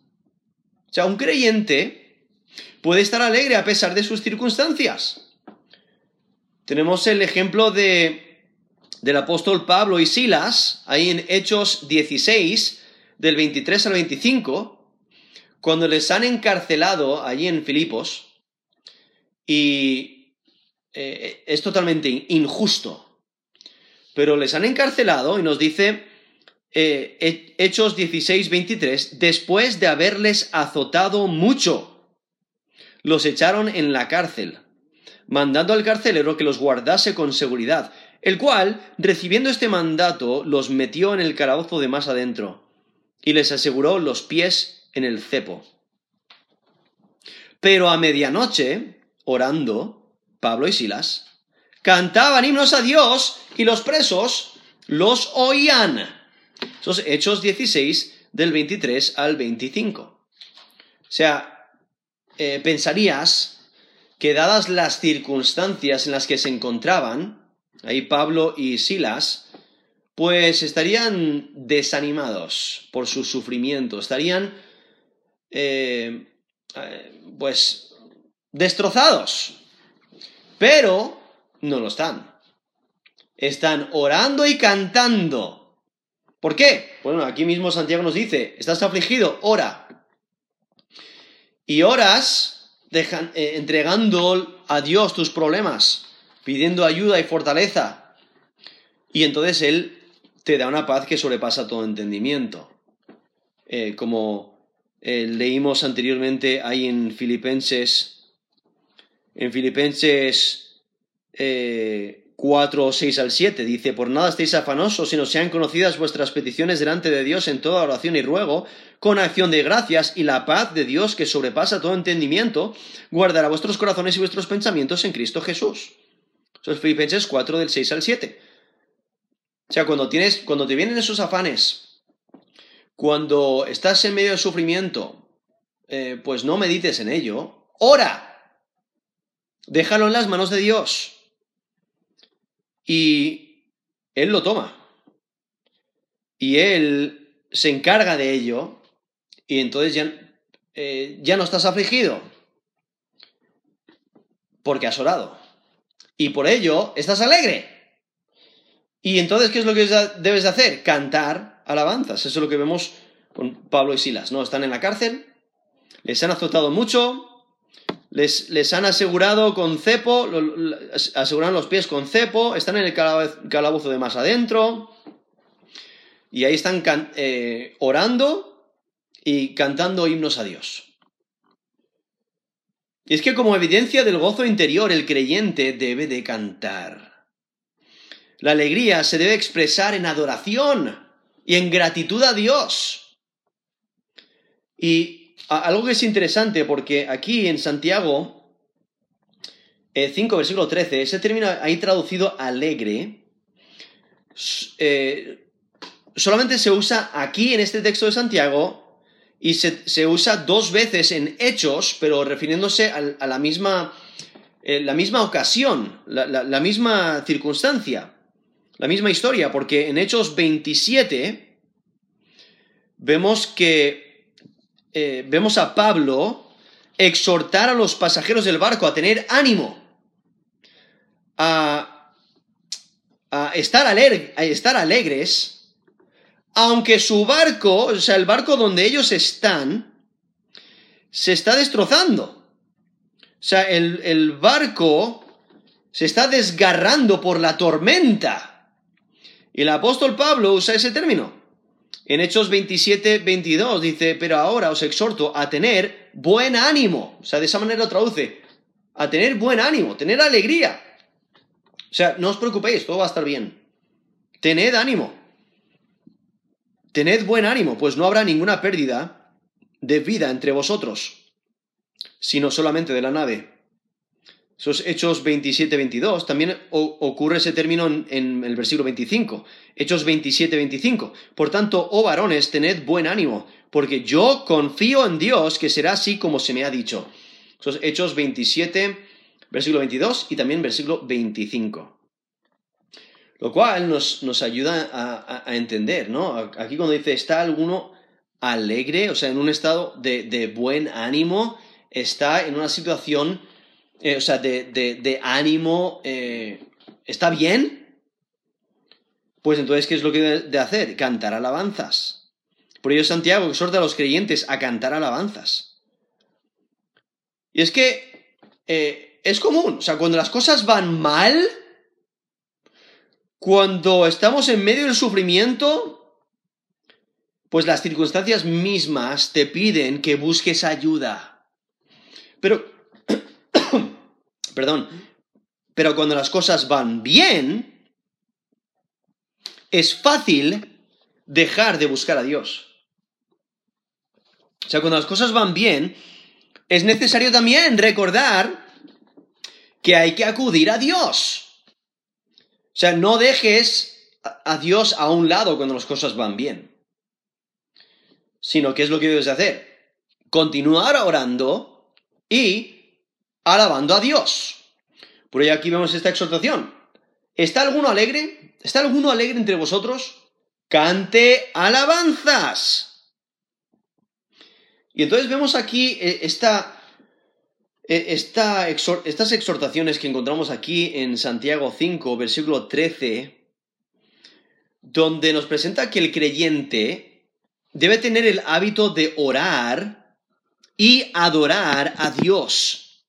O 0.91 0.93
sea, 0.93 1.07
un 1.07 1.17
creyente 1.17 2.27
puede 2.81 3.03
estar 3.03 3.23
alegre 3.23 3.55
a 3.55 3.65
pesar 3.65 3.95
de 3.95 4.03
sus 4.03 4.23
circunstancias. 4.23 5.26
Tenemos 6.67 7.07
el 7.07 7.23
ejemplo 7.23 7.71
de, 7.71 8.43
del 9.01 9.17
apóstol 9.17 9.67
Pablo 9.67 10.01
y 10.01 10.07
Silas, 10.07 10.83
ahí 10.87 11.11
en 11.11 11.25
Hechos 11.29 11.87
16, 11.87 12.83
del 13.19 13.37
23 13.37 13.87
al 13.87 13.93
25, 13.93 14.77
cuando 15.61 15.87
les 15.87 16.11
han 16.11 16.25
encarcelado 16.25 17.23
allí 17.23 17.47
en 17.47 17.65
Filipos, 17.65 18.41
y 19.47 20.35
eh, 20.93 21.45
es 21.47 21.63
totalmente 21.63 22.27
injusto, 22.31 23.23
pero 24.13 24.37
les 24.37 24.53
han 24.55 24.65
encarcelado 24.65 25.39
y 25.39 25.45
nos 25.45 25.61
dice 25.61 26.03
eh, 26.73 27.55
Hechos 27.59 27.95
16, 27.95 28.51
23, 28.51 29.21
después 29.21 29.79
de 29.79 29.87
haberles 29.87 30.49
azotado 30.51 31.29
mucho, 31.29 32.11
los 33.05 33.25
echaron 33.25 33.69
en 33.69 33.93
la 33.93 34.09
cárcel, 34.09 34.59
mandando 35.27 35.73
al 35.73 35.85
carcelero 35.85 36.37
que 36.37 36.45
los 36.45 36.59
guardase 36.59 37.15
con 37.15 37.33
seguridad, 37.33 37.93
el 38.23 38.39
cual, 38.39 38.81
recibiendo 38.99 39.51
este 39.51 39.69
mandato, 39.69 40.45
los 40.45 40.71
metió 40.71 41.15
en 41.15 41.21
el 41.21 41.35
calabozo 41.35 41.81
de 41.81 41.89
más 41.89 42.09
adentro 42.09 42.69
y 43.23 43.33
les 43.33 43.53
aseguró 43.53 43.99
los 43.99 44.23
pies 44.23 44.89
en 44.95 45.05
el 45.05 45.21
cepo. 45.21 45.65
Pero 47.61 47.89
a 47.89 47.99
medianoche, 47.99 49.01
orando, 49.25 50.12
Pablo 50.41 50.69
y 50.69 50.73
Silas 50.73 51.27
cantaban 51.83 52.45
himnos 52.45 52.73
a 52.73 52.83
Dios 52.83 53.39
y 53.57 53.65
los 53.65 53.81
presos 53.83 54.55
los 54.87 55.31
oían. 55.35 56.09
Esos 56.81 57.03
Hechos 57.07 57.43
16 57.43 58.29
del 58.33 58.53
23 58.53 59.19
al 59.19 59.37
25. 59.37 60.03
O 60.03 60.19
sea, 61.09 61.71
eh, 62.39 62.61
pensarías 62.62 63.56
que 64.19 64.35
dadas 64.35 64.69
las 64.69 65.01
circunstancias 65.01 66.07
en 66.07 66.13
las 66.13 66.27
que 66.27 66.39
se 66.39 66.49
encontraban, 66.49 67.47
ahí 67.83 68.03
Pablo 68.03 68.55
y 68.57 68.79
Silas, 68.79 69.49
pues 70.15 70.63
estarían 70.63 71.51
desanimados 71.53 72.89
por 72.91 73.07
su 73.07 73.25
sufrimiento, 73.25 73.99
estarían 73.99 74.55
eh, 75.51 76.27
eh, 76.75 77.21
pues 77.39 77.95
destrozados, 78.53 79.61
pero 80.59 81.21
no 81.61 81.81
lo 81.81 81.89
están. 81.89 82.35
Están 83.37 83.91
orando 83.93 84.47
y 84.47 84.57
cantando. 84.57 85.79
¿Por 86.41 86.57
qué? 86.57 86.97
Bueno, 87.03 87.23
aquí 87.23 87.45
mismo 87.45 87.71
Santiago 87.71 88.03
nos 88.03 88.15
dice, 88.15 88.57
estás 88.59 88.83
afligido, 88.83 89.39
ora. 89.43 90.07
Y 91.67 91.83
oras 91.83 92.56
eh, 93.01 93.53
entregando 93.57 94.65
a 94.69 94.81
Dios 94.81 95.15
tus 95.15 95.31
problemas, 95.31 96.07
pidiendo 96.45 96.85
ayuda 96.85 97.19
y 97.21 97.25
fortaleza. 97.25 98.15
Y 99.13 99.25
entonces 99.25 99.63
Él 99.63 99.99
te 100.45 100.59
da 100.59 100.69
una 100.69 100.87
paz 100.87 101.07
que 101.07 101.19
sobrepasa 101.19 101.67
todo 101.67 101.85
entendimiento. 101.85 102.71
Eh, 103.67 103.97
como 103.97 104.57
eh, 105.01 105.27
leímos 105.27 105.83
anteriormente 105.83 106.63
ahí 106.63 106.87
en 106.87 107.11
Filipenses, 107.11 108.27
en 109.35 109.53
Filipenses 109.53 110.81
4, 111.33 111.37
eh, 111.37 112.93
6 112.93 113.19
al 113.19 113.31
7, 113.33 113.65
dice, 113.65 113.93
por 113.93 114.09
nada 114.09 114.29
estéis 114.29 114.55
afanosos, 114.55 115.11
sino 115.11 115.27
sean 115.27 115.51
conocidas 115.51 115.99
vuestras 115.99 116.31
peticiones 116.31 116.79
delante 116.79 117.11
de 117.11 117.25
Dios 117.25 117.49
en 117.49 117.61
toda 117.61 117.83
oración 117.83 118.15
y 118.15 118.23
ruego, 118.23 118.67
con 118.99 119.19
acción 119.19 119.51
de 119.51 119.63
gracias, 119.63 120.13
y 120.17 120.23
la 120.23 120.47
paz 120.47 120.75
de 120.75 120.85
Dios 120.85 121.17
que 121.17 121.27
sobrepasa 121.27 121.81
todo 121.81 121.95
entendimiento, 121.95 122.75
guardará 123.11 123.49
vuestros 123.49 123.79
corazones 123.79 124.17
y 124.17 124.21
vuestros 124.21 124.47
pensamientos 124.47 125.05
en 125.05 125.13
Cristo 125.13 125.41
Jesús. 125.41 125.93
Eso 126.63 126.73
es 126.73 126.81
Filipenses 126.81 127.27
4 127.27 127.59
del 127.59 127.71
6 127.71 127.93
al 127.93 128.03
7. 128.03 128.41
O 129.69 129.73
sea, 129.73 129.85
cuando 129.85 130.09
tienes, 130.09 130.39
cuando 130.39 130.67
te 130.67 130.75
vienen 130.75 130.99
esos 130.99 131.21
afanes, 131.21 132.03
cuando 132.95 133.67
estás 133.69 134.05
en 134.05 134.15
medio 134.15 134.31
de 134.33 134.39
sufrimiento, 134.39 135.29
eh, 135.89 136.21
pues 136.23 136.45
no 136.45 136.57
medites 136.57 136.99
en 137.01 137.09
ello, 137.09 137.69
ora. 137.79 138.59
Déjalo 139.67 140.07
en 140.07 140.13
las 140.13 140.29
manos 140.29 140.51
de 140.51 140.59
Dios. 140.59 141.17
Y 142.85 143.65
Él 144.15 144.31
lo 144.31 144.43
toma. 144.43 144.77
Y 146.39 146.59
Él 146.59 147.45
se 147.51 147.71
encarga 147.71 148.17
de 148.17 148.33
ello. 148.33 148.76
Y 149.47 149.61
entonces 149.61 149.95
ya, 149.95 150.13
eh, 150.75 151.19
ya 151.23 151.37
no 151.37 151.45
estás 151.45 151.65
afligido. 151.65 152.21
Porque 154.63 154.87
has 154.87 154.99
orado. 154.99 155.39
Y 156.17 156.31
por 156.31 156.47
ello 156.47 156.93
estás 156.97 157.21
alegre. 157.21 157.69
Y 159.03 159.19
entonces, 159.19 159.51
¿qué 159.51 159.61
es 159.61 159.65
lo 159.65 159.75
que 159.75 159.87
debes 160.19 160.43
de 160.43 160.49
hacer? 160.49 160.83
Cantar 160.83 161.63
alabanzas. 161.67 162.27
Eso 162.27 162.39
es 162.39 162.43
lo 162.43 162.49
que 162.49 162.57
vemos 162.57 162.93
con 163.37 163.55
Pablo 163.55 163.93
y 163.95 163.99
Silas, 163.99 164.33
¿no? 164.33 164.43
Están 164.43 164.65
en 164.65 164.71
la 164.71 164.81
cárcel, 164.81 165.27
les 166.03 166.23
han 166.23 166.31
azotado 166.31 166.71
mucho, 166.71 167.29
les, 168.11 168.49
les 168.49 168.73
han 168.73 168.87
asegurado 168.87 169.53
con 169.53 169.79
cepo, 169.79 170.29
aseguran 171.15 171.53
los 171.53 171.67
pies 171.67 171.87
con 171.87 172.09
cepo, 172.09 172.57
están 172.57 172.79
en 172.79 172.85
el 172.85 172.95
calabozo 172.95 173.91
de 173.91 173.99
más 173.99 174.17
adentro, 174.17 174.91
y 176.31 176.45
ahí 176.45 176.55
están 176.55 176.83
eh, 177.15 177.77
orando 177.79 178.56
y 179.29 179.57
cantando 179.57 180.07
himnos 180.07 180.39
a 180.39 180.45
Dios. 180.45 180.85
Y 183.05 183.15
es 183.15 183.23
que 183.23 183.35
como 183.35 183.57
evidencia 183.57 184.05
del 184.05 184.19
gozo 184.19 184.47
interior, 184.47 184.93
el 184.93 185.05
creyente 185.05 185.73
debe 185.73 186.07
de 186.07 186.23
cantar. 186.23 187.27
La 188.39 188.53
alegría 188.53 189.03
se 189.03 189.19
debe 189.19 189.35
expresar 189.35 189.95
en 189.95 190.07
adoración 190.07 191.09
y 191.45 191.57
en 191.57 191.73
gratitud 191.73 192.23
a 192.23 192.35
Dios. 192.35 193.19
Y 194.79 195.35
algo 195.49 195.85
que 195.85 195.93
es 195.93 196.05
interesante, 196.05 196.65
porque 196.65 197.09
aquí 197.09 197.49
en 197.49 197.59
Santiago 197.59 198.55
5, 199.93 200.35
eh, 200.35 200.39
versículo 200.39 200.69
13, 200.69 201.03
ese 201.03 201.19
término 201.19 201.49
ahí 201.62 201.79
traducido 201.79 202.39
alegre, 202.39 203.25
eh, 204.79 205.51
solamente 206.15 206.59
se 206.59 206.71
usa 206.71 207.11
aquí 207.12 207.55
en 207.55 207.59
este 207.59 207.83
texto 207.83 208.07
de 208.07 208.12
Santiago 208.12 208.86
y 209.40 209.55
se, 209.55 210.07
usa 210.07 210.38
dos 210.38 210.72
veces 210.72 211.12
en 211.12 211.37
Hechos, 211.38 211.96
pero 212.01 212.25
refiriéndose 212.25 212.90
a, 212.90 213.27
la, 213.27 213.38
misma, 213.38 213.92
eh, 214.62 214.81
la 214.81 214.94
misma 214.94 215.22
ocasión, 215.22 216.01
la 216.07 216.61
misma 216.61 217.22
circunstancia 217.27 218.12
la 218.79 218.88
misma 218.88 219.11
historia, 219.11 219.51
porque 219.53 219.88
en 219.88 219.99
Hechos 219.99 220.35
27 220.35 221.59
vemos 222.99 223.46
que 223.46 224.27
eh, 224.92 225.25
vemos 225.27 225.59
a 225.59 225.75
Pablo 225.75 226.51
exhortar 226.99 227.68
a 227.68 227.75
los 227.75 227.94
pasajeros 227.94 228.44
del 228.44 228.59
barco 228.59 228.87
a 228.87 228.94
tener 228.94 229.27
ánimo, 229.29 229.83
a, 231.38 232.12
estar, 233.55 233.87
a 233.87 234.44
estar 234.44 234.77
alegres, 234.77 235.56
aunque 236.57 236.99
su 236.99 237.27
barco, 237.27 237.85
o 237.85 238.01
sea, 238.01 238.16
el 238.16 238.25
barco 238.25 238.57
donde 238.57 238.87
ellos 238.87 239.12
están, 239.12 239.92
se 241.11 241.35
está 241.35 241.55
destrozando. 241.55 242.25
O 242.25 243.38
sea, 243.38 243.64
el, 243.64 244.33
barco 244.40 245.23
se 245.92 246.07
está 246.07 246.29
desgarrando 246.29 247.21
por 247.21 247.38
la 247.40 247.59
tormenta. 247.59 248.71
Y 249.53 249.62
el 249.62 249.69
apóstol 249.69 250.16
Pablo 250.16 250.55
usa 250.55 250.75
ese 250.75 250.92
término. 250.92 251.31
En 252.07 252.21
Hechos 252.21 252.49
27, 252.49 253.19
22 253.19 253.83
dice, 253.83 254.14
pero 254.14 254.38
ahora 254.38 254.71
os 254.71 254.83
exhorto 254.83 255.37
a 255.37 255.51
tener 255.51 256.09
buen 256.14 256.57
ánimo. 256.57 257.19
O 257.21 257.25
sea, 257.25 257.38
de 257.38 257.47
esa 257.47 257.59
manera 257.59 257.81
lo 257.81 257.88
traduce. 257.90 258.40
A 258.95 259.11
tener 259.11 259.35
buen 259.35 259.61
ánimo, 259.61 259.95
tener 259.95 260.23
alegría. 260.23 260.83
O 261.90 261.95
sea, 261.95 262.16
no 262.19 262.31
os 262.31 262.38
preocupéis, 262.38 262.87
todo 262.87 262.97
va 262.97 263.05
a 263.05 263.09
estar 263.09 263.25
bien. 263.25 263.61
Tened 264.40 264.75
ánimo. 264.75 265.26
Tened 266.97 267.27
buen 267.27 267.45
ánimo, 267.45 267.77
pues 267.77 267.99
no 267.99 268.07
habrá 268.07 268.25
ninguna 268.25 268.63
pérdida 268.63 269.31
de 269.83 270.01
vida 270.01 270.31
entre 270.31 270.51
vosotros, 270.51 271.27
sino 272.21 272.51
solamente 272.51 272.95
de 272.95 273.03
la 273.03 273.11
nave. 273.11 273.51
Esos 274.59 274.83
Hechos 274.87 275.23
27-22, 275.23 276.25
también 276.25 276.57
ocurre 276.71 277.37
ese 277.37 277.53
término 277.53 277.85
en, 277.87 278.43
el 278.43 278.57
versículo 278.57 278.85
25. 278.85 279.45
Hechos 279.75 280.07
27-25. 280.07 281.13
Por 281.35 281.51
tanto, 281.51 281.87
oh 281.93 282.03
varones, 282.03 282.51
tened 282.51 282.87
buen 282.87 283.07
ánimo, 283.07 283.47
porque 283.69 284.03
yo 284.03 284.47
confío 284.47 285.05
en 285.05 285.19
Dios 285.19 285.59
que 285.59 285.69
será 285.69 285.93
así 285.93 286.17
como 286.17 286.39
se 286.39 286.55
me 286.55 286.65
ha 286.65 286.71
dicho. 286.71 287.07
Esos 287.61 287.79
Hechos 287.83 288.15
27, 288.15 288.97
versículo 289.51 289.81
22 289.81 290.29
y 290.31 290.37
también 290.37 290.63
versículo 290.63 291.03
25. 291.07 291.96
Lo 293.38 293.53
cual 293.53 293.88
nos, 293.88 294.22
nos 294.22 294.42
ayuda 294.42 294.90
a, 295.44 295.55
entender, 295.55 296.09
¿no? 296.09 296.37
Aquí 296.37 296.77
cuando 296.77 296.92
dice, 296.92 297.12
¿está 297.12 297.42
alguno 297.42 297.92
alegre? 298.40 299.11
O 299.11 299.14
sea, 299.14 299.29
en 299.29 299.38
un 299.38 299.49
estado 299.49 299.94
de, 299.99 300.22
de 300.22 300.46
buen 300.46 300.88
ánimo, 300.88 301.59
está 301.90 302.46
en 302.46 302.55
una 302.55 302.68
situación 302.68 303.40
eh, 304.01 304.16
o 304.16 304.20
sea, 304.20 304.38
de, 304.38 305.20
ánimo, 305.22 306.01
eh, 306.05 306.62
¿está 307.07 307.31
bien? 307.31 308.01
Pues 309.42 309.59
entonces, 309.59 309.87
¿qué 309.87 309.94
es 309.94 310.03
lo 310.03 310.12
que 310.12 310.20
debe 310.20 310.40
de 310.40 310.59
hacer? 310.59 310.96
Cantar 310.96 311.33
alabanzas. 311.35 312.31
Por 312.83 312.92
ello 312.92 313.05
Santiago 313.05 313.49
exhorta 313.49 313.79
a 313.79 313.81
los 313.81 313.94
creyentes 313.94 314.44
a 314.49 314.59
cantar 314.59 314.92
alabanzas. 314.92 315.79
Y 317.53 317.62
es 317.62 317.70
que 317.70 318.37
eh, 318.66 319.20
es 319.25 319.40
común, 319.40 319.79
o 319.79 319.83
sea, 319.83 319.96
cuando 319.96 320.18
las 320.18 320.31
cosas 320.31 320.66
van 320.66 321.01
mal, 321.01 321.49
cuando 323.38 324.07
estamos 324.07 324.49
en 324.49 324.64
medio 324.64 324.85
del 324.85 324.94
sufrimiento, 324.94 326.25
pues 327.49 327.66
las 327.66 327.83
circunstancias 327.83 328.44
mismas 328.44 329.33
te 329.33 329.46
piden 329.46 330.03
que 330.03 330.16
busques 330.16 330.64
ayuda. 330.64 331.46
Pero, 332.40 332.64
perdón, 334.55 334.88
pero 335.75 335.94
cuando 335.94 336.14
las 336.14 336.31
cosas 336.31 336.68
van 336.68 337.03
bien, 337.03 337.90
es 339.70 339.94
fácil 339.94 340.81
dejar 341.27 341.79
de 341.79 341.87
buscar 341.87 342.18
a 342.18 342.22
Dios. 342.22 342.66
O 344.64 344.68
sea, 344.68 344.81
cuando 344.81 344.96
las 344.96 345.07
cosas 345.07 345.33
van 345.33 345.55
bien, 345.55 345.96
es 346.68 346.85
necesario 346.85 347.31
también 347.31 347.79
recordar 347.79 348.66
que 349.83 349.94
hay 349.94 350.14
que 350.14 350.25
acudir 350.25 350.70
a 350.70 350.79
Dios. 350.79 351.46
O 352.77 352.79
sea, 352.79 352.93
no 352.93 353.17
dejes 353.17 354.11
a 354.45 354.59
Dios 354.59 354.97
a 354.99 355.11
un 355.11 355.31
lado 355.31 355.57
cuando 355.57 355.73
las 355.73 355.87
cosas 355.87 356.15
van 356.15 356.37
bien. 356.37 356.77
Sino, 358.39 358.75
¿qué 358.75 358.83
es 358.83 358.91
lo 358.91 359.01
que 359.01 359.09
debes 359.09 359.29
hacer? 359.29 359.95
Continuar 360.29 360.95
orando 360.97 361.95
y 362.29 363.01
alabando 363.45 363.95
a 363.95 364.01
Dios. 364.01 364.57
Por 365.31 365.43
ello 365.43 365.55
aquí 365.55 365.71
vemos 365.71 365.95
esta 365.95 366.11
exhortación. 366.11 366.75
¿Está 367.35 367.62
alguno 367.62 367.89
alegre? 367.89 368.59
¿Está 368.61 368.81
alguno 368.81 369.11
alegre 369.11 369.39
entre 369.39 369.55
vosotros? 369.55 370.15
Cante 370.69 371.51
alabanzas. 371.55 373.07
Y 374.93 375.05
entonces 375.05 375.31
vemos 375.31 375.55
aquí 375.55 375.97
eh, 375.99 376.19
eh, 377.88 378.07
estas 378.09 379.33
exhortaciones 379.33 379.99
que 379.99 380.09
encontramos 380.09 380.51
aquí 380.51 380.92
en 380.94 381.16
Santiago 381.16 381.72
5, 381.77 382.16
versículo 382.16 382.66
13, 382.66 383.37
donde 384.83 385.33
nos 385.33 385.46
presenta 385.46 385.90
que 385.90 386.01
el 386.01 386.12
creyente 386.12 387.29
debe 387.72 387.99
tener 387.99 388.27
el 388.27 388.42
hábito 388.46 388.90
de 388.90 389.12
orar 389.16 390.16
y 390.77 391.11
adorar 391.14 391.94
a 391.99 392.11
Dios. 392.11 393.05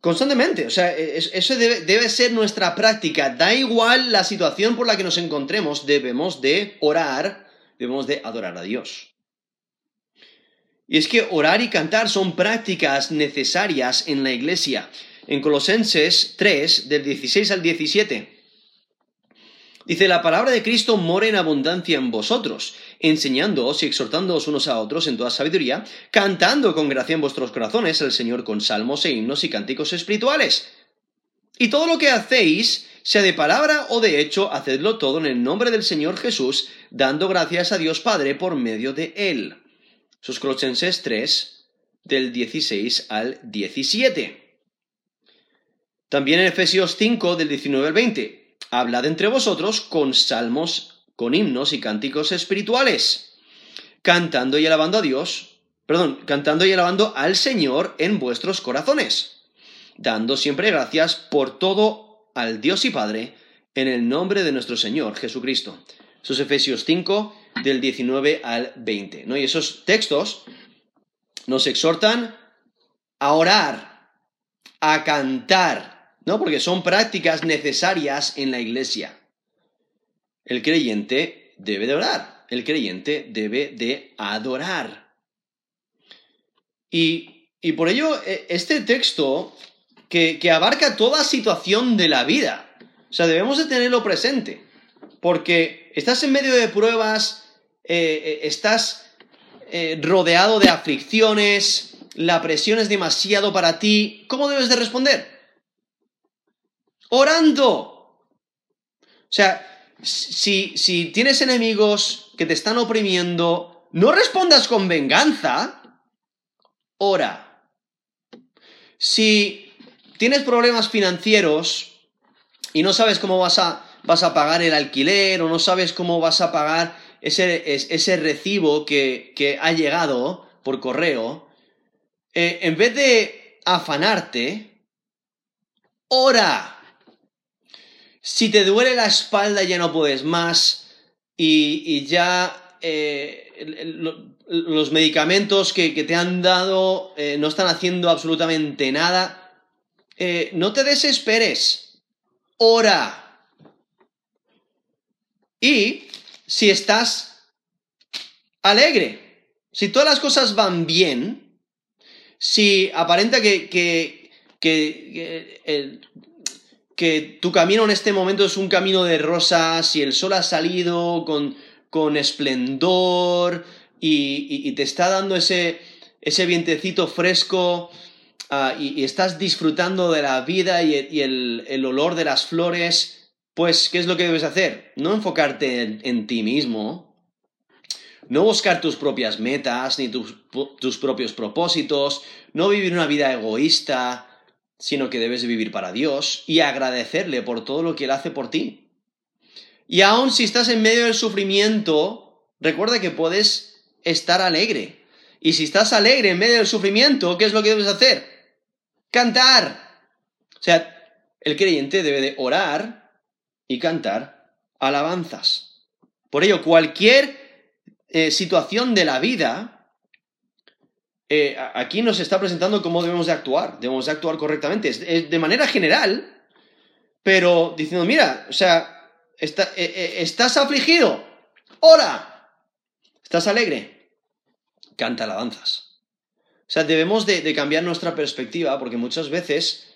Constantemente, 0.00 0.66
o 0.66 0.70
sea, 0.70 0.96
e, 0.96 1.16
eso 1.16 1.56
debe, 1.56 1.82
debe, 1.82 2.08
ser 2.08 2.32
nuestra 2.32 2.74
práctica. 2.74 3.30
Da 3.30 3.54
igual 3.54 4.10
la 4.10 4.24
situación 4.24 4.74
por 4.76 4.86
la 4.86 4.96
que 4.96 5.04
nos 5.04 5.16
encontremos, 5.16 5.86
debemos 5.86 6.40
de 6.40 6.76
orar, 6.80 7.48
debemos 7.78 8.06
de 8.06 8.20
adorar 8.24 8.58
a 8.58 8.62
Dios. 8.62 9.11
Y 10.92 10.98
es 10.98 11.08
que 11.08 11.26
orar 11.30 11.62
y 11.62 11.70
cantar 11.70 12.10
son 12.10 12.36
prácticas 12.36 13.10
necesarias 13.10 14.08
en 14.08 14.22
la 14.22 14.30
iglesia. 14.30 14.90
En 15.26 15.40
Colosenses 15.40 16.34
3, 16.36 16.90
del 16.90 17.02
16 17.02 17.50
al 17.50 17.62
17. 17.62 18.42
Dice, 19.86 20.06
la 20.06 20.20
palabra 20.20 20.50
de 20.50 20.62
Cristo 20.62 20.98
mora 20.98 21.28
en 21.28 21.36
abundancia 21.36 21.96
en 21.96 22.10
vosotros, 22.10 22.74
enseñándoos 23.00 23.82
y 23.82 23.86
exhortándoos 23.86 24.48
unos 24.48 24.68
a 24.68 24.78
otros 24.80 25.06
en 25.06 25.16
toda 25.16 25.30
sabiduría, 25.30 25.82
cantando 26.10 26.74
con 26.74 26.90
gracia 26.90 27.14
en 27.14 27.22
vuestros 27.22 27.52
corazones 27.52 28.02
al 28.02 28.12
Señor 28.12 28.44
con 28.44 28.60
salmos 28.60 29.06
e 29.06 29.12
himnos 29.12 29.44
y 29.44 29.48
cánticos 29.48 29.94
espirituales. 29.94 30.68
Y 31.56 31.68
todo 31.68 31.86
lo 31.86 31.96
que 31.96 32.10
hacéis, 32.10 32.86
sea 33.02 33.22
de 33.22 33.32
palabra 33.32 33.86
o 33.88 34.00
de 34.00 34.20
hecho, 34.20 34.52
hacedlo 34.52 34.98
todo 34.98 35.16
en 35.20 35.24
el 35.24 35.42
nombre 35.42 35.70
del 35.70 35.84
Señor 35.84 36.18
Jesús, 36.18 36.68
dando 36.90 37.28
gracias 37.28 37.72
a 37.72 37.78
Dios 37.78 38.00
Padre 38.00 38.34
por 38.34 38.56
medio 38.56 38.92
de 38.92 39.14
Él. 39.16 39.61
Sus 40.22 40.38
Colosenses 40.38 41.02
3, 41.02 41.64
del 42.04 42.32
16 42.32 43.06
al 43.08 43.40
17. 43.42 44.56
También 46.08 46.38
en 46.38 46.46
Efesios 46.46 46.94
5, 46.96 47.34
del 47.34 47.48
19 47.48 47.88
al 47.88 47.92
20. 47.92 48.56
Hablad 48.70 49.04
entre 49.06 49.26
vosotros 49.26 49.80
con 49.80 50.14
salmos, 50.14 51.02
con 51.16 51.34
himnos 51.34 51.72
y 51.72 51.80
cánticos 51.80 52.30
espirituales, 52.30 53.34
cantando 54.02 54.60
y 54.60 54.66
alabando 54.66 54.98
a 54.98 55.02
Dios, 55.02 55.56
perdón, 55.86 56.20
cantando 56.24 56.64
y 56.64 56.72
alabando 56.72 57.12
al 57.16 57.34
Señor 57.34 57.96
en 57.98 58.20
vuestros 58.20 58.60
corazones, 58.60 59.40
dando 59.96 60.36
siempre 60.36 60.70
gracias 60.70 61.16
por 61.16 61.58
todo 61.58 62.30
al 62.36 62.60
Dios 62.60 62.84
y 62.84 62.90
Padre, 62.90 63.34
en 63.74 63.88
el 63.88 64.08
nombre 64.08 64.44
de 64.44 64.52
nuestro 64.52 64.76
Señor 64.76 65.16
Jesucristo. 65.16 65.82
Sus 66.22 66.38
Efesios 66.38 66.84
5, 66.84 67.41
del 67.62 67.80
19 67.80 68.40
al 68.44 68.72
20. 68.76 69.24
¿no? 69.26 69.36
Y 69.36 69.44
esos 69.44 69.84
textos 69.84 70.44
nos 71.46 71.66
exhortan 71.66 72.36
a 73.18 73.32
orar, 73.34 74.10
a 74.80 75.04
cantar, 75.04 76.16
¿no? 76.24 76.38
Porque 76.38 76.60
son 76.60 76.82
prácticas 76.82 77.44
necesarias 77.44 78.36
en 78.36 78.50
la 78.50 78.60
iglesia. 78.60 79.18
El 80.44 80.62
creyente 80.62 81.54
debe 81.58 81.86
de 81.86 81.94
orar, 81.94 82.46
el 82.48 82.64
creyente 82.64 83.26
debe 83.30 83.72
de 83.76 84.14
adorar. 84.18 85.14
Y, 86.90 87.48
y 87.60 87.72
por 87.72 87.88
ello, 87.88 88.20
e, 88.26 88.46
este 88.48 88.80
texto 88.80 89.56
que, 90.08 90.38
que 90.38 90.50
abarca 90.50 90.96
toda 90.96 91.24
situación 91.24 91.96
de 91.96 92.08
la 92.08 92.24
vida, 92.24 92.76
o 93.08 93.12
sea, 93.12 93.26
debemos 93.26 93.58
de 93.58 93.66
tenerlo 93.66 94.02
presente, 94.02 94.64
porque 95.20 95.92
estás 95.94 96.22
en 96.24 96.32
medio 96.32 96.54
de 96.54 96.68
pruebas, 96.68 97.41
eh, 97.84 98.22
eh, 98.24 98.40
estás 98.42 99.06
eh, 99.70 99.98
rodeado 100.02 100.60
de 100.60 100.68
aflicciones, 100.68 101.94
la 102.14 102.42
presión 102.42 102.78
es 102.78 102.88
demasiado 102.88 103.52
para 103.52 103.78
ti, 103.78 104.24
¿cómo 104.28 104.48
debes 104.48 104.68
de 104.68 104.76
responder? 104.76 105.40
Orando. 107.08 107.78
O 107.80 109.34
sea, 109.34 109.66
si, 110.02 110.76
si 110.76 111.06
tienes 111.06 111.40
enemigos 111.40 112.32
que 112.36 112.46
te 112.46 112.52
están 112.52 112.78
oprimiendo, 112.78 113.88
no 113.92 114.12
respondas 114.12 114.68
con 114.68 114.88
venganza, 114.88 115.82
ora. 116.98 117.64
Si 118.98 119.72
tienes 120.18 120.42
problemas 120.42 120.88
financieros 120.88 121.92
y 122.72 122.82
no 122.82 122.92
sabes 122.92 123.18
cómo 123.18 123.38
vas 123.38 123.58
a, 123.58 123.84
vas 124.04 124.22
a 124.22 124.34
pagar 124.34 124.62
el 124.62 124.74
alquiler 124.74 125.42
o 125.42 125.48
no 125.48 125.58
sabes 125.58 125.92
cómo 125.92 126.20
vas 126.20 126.40
a 126.40 126.52
pagar 126.52 126.96
ese, 127.22 127.62
ese 127.72 128.16
recibo 128.16 128.84
que, 128.84 129.58
ha 129.60 129.72
llegado 129.72 130.46
por 130.62 130.80
correo, 130.80 131.48
eh, 132.34 132.58
en 132.62 132.76
vez 132.76 132.94
de 132.94 133.60
afanarte, 133.64 134.70
ora. 136.08 136.68
Si 138.20 138.50
te 138.50 138.64
duele 138.64 138.94
la 138.94 139.06
espalda 139.06 139.62
ya 139.62 139.78
no 139.78 139.92
puedes 139.92 140.22
más 140.22 140.90
y, 141.36 142.04
ya 142.06 142.76
eh, 142.80 144.36
los 144.46 144.92
medicamentos 144.92 145.72
que, 145.72 145.90
te 145.90 146.14
han 146.14 146.42
dado 146.42 147.14
eh, 147.16 147.36
no 147.38 147.48
están 147.48 147.68
haciendo 147.68 148.10
absolutamente 148.10 148.90
nada, 148.92 149.38
no 150.52 150.72
te 150.72 150.84
desesperes. 150.84 152.00
Ora. 152.58 153.18
Y 155.60 156.04
si 156.52 156.68
estás 156.68 157.46
alegre, 158.62 159.48
si 159.72 159.88
todas 159.88 160.06
las 160.06 160.20
cosas 160.20 160.54
van 160.54 160.84
bien, 160.84 161.58
si 162.36 162.90
aparenta 162.94 163.40
que, 163.40 163.70
que, 163.70 164.30
que, 166.94 167.38
tu 167.40 167.52
camino 167.52 167.84
en 167.84 167.90
este 167.90 168.12
momento 168.12 168.44
es 168.44 168.58
un 168.58 168.68
camino 168.68 169.02
de 169.04 169.16
rosas, 169.16 169.86
si 169.86 170.02
el 170.02 170.12
sol 170.12 170.34
ha 170.34 170.42
salido 170.42 171.24
con, 171.24 171.56
con 171.88 172.18
esplendor 172.18 173.64
y, 173.98 174.70
te 174.72 174.82
está 174.82 175.08
dando 175.08 175.36
ese, 175.36 175.80
ese 176.20 176.44
vientecito 176.44 177.08
fresco 177.08 177.90
ah, 178.50 178.74
y, 178.78 179.04
estás 179.04 179.38
disfrutando 179.38 180.12
de 180.12 180.20
la 180.20 180.42
vida 180.42 180.82
y, 180.82 181.22
el, 181.22 181.64
el 181.66 181.86
olor 181.86 182.14
de 182.14 182.26
las 182.26 182.44
flores, 182.44 183.21
pues, 183.54 183.88
¿qué 183.90 183.98
es 183.98 184.06
lo 184.06 184.16
que 184.16 184.24
debes 184.24 184.44
hacer? 184.44 184.92
No 184.96 185.12
enfocarte 185.12 186.00
en, 186.08 186.26
ti 186.26 186.42
mismo, 186.42 187.14
no 188.28 188.44
buscar 188.44 188.80
tus 188.80 188.96
propias 188.96 189.40
metas 189.40 189.98
ni 189.98 190.08
tus, 190.08 190.48
tus, 190.80 190.98
propios 190.98 191.32
propósitos, 191.32 192.22
no 192.54 192.68
vivir 192.68 192.92
una 192.92 193.06
vida 193.06 193.32
egoísta, 193.32 194.28
sino 194.78 195.10
que 195.10 195.18
debes 195.18 195.44
vivir 195.44 195.70
para 195.70 195.92
Dios 195.92 196.44
y 196.46 196.60
agradecerle 196.60 197.42
por 197.42 197.64
todo 197.64 197.82
lo 197.82 197.94
que 197.94 198.04
Él 198.04 198.10
hace 198.10 198.30
por 198.30 198.50
ti. 198.50 198.90
Y 199.86 200.00
aun 200.00 200.30
si 200.30 200.44
estás 200.44 200.68
en 200.68 200.80
medio 200.80 201.04
del 201.04 201.14
sufrimiento, 201.14 202.48
recuerda 202.60 203.00
que 203.00 203.10
puedes 203.10 203.84
estar 204.02 204.40
alegre. 204.40 205.04
Y 205.40 205.52
si 205.52 205.64
estás 205.64 205.92
alegre 205.92 206.30
en 206.30 206.38
medio 206.38 206.56
del 206.56 206.66
sufrimiento, 206.66 207.36
¿qué 207.36 207.44
es 207.44 207.52
lo 207.52 207.62
que 207.62 207.70
debes 207.70 207.86
hacer? 207.86 208.24
Cantar. 209.10 210.00
O 210.58 210.62
sea, 210.62 211.18
el 211.40 211.56
creyente 211.56 212.02
debe 212.02 212.20
de 212.20 212.34
orar 212.38 213.01
y 213.68 213.78
cantar 213.78 214.54
alabanzas. 214.78 215.86
Por 216.30 216.44
ello, 216.44 216.62
cualquier 216.62 217.70
eh, 218.08 218.30
situación 218.30 218.94
de 218.94 219.04
la 219.04 219.18
vida, 219.20 219.88
eh, 221.28 221.56
aquí 221.74 222.02
nos 222.02 222.20
está 222.20 222.38
presentando 222.40 222.82
cómo 222.82 223.02
debemos 223.02 223.26
de 223.26 223.32
actuar. 223.32 223.78
Debemos 223.80 224.06
de 224.06 224.12
actuar 224.12 224.36
correctamente. 224.36 224.90
de 224.92 225.38
manera 225.38 225.66
general, 225.66 226.42
pero 227.22 227.74
diciendo, 227.76 228.04
mira, 228.04 228.46
o 228.48 228.52
sea, 228.52 229.10
está- 229.38 229.70
eh, 229.76 230.16
estás 230.18 230.56
afligido, 230.56 231.24
ora, 231.80 232.50
estás 233.22 233.46
alegre, 233.46 234.10
canta 234.96 235.24
alabanzas. 235.24 236.00
O 236.66 236.72
sea, 236.72 236.84
debemos 236.84 237.26
de, 237.26 237.42
de 237.42 237.54
cambiar 237.54 237.82
nuestra 237.84 238.14
perspectiva 238.14 238.78
porque 238.78 238.96
muchas 238.96 239.28
veces, 239.28 239.88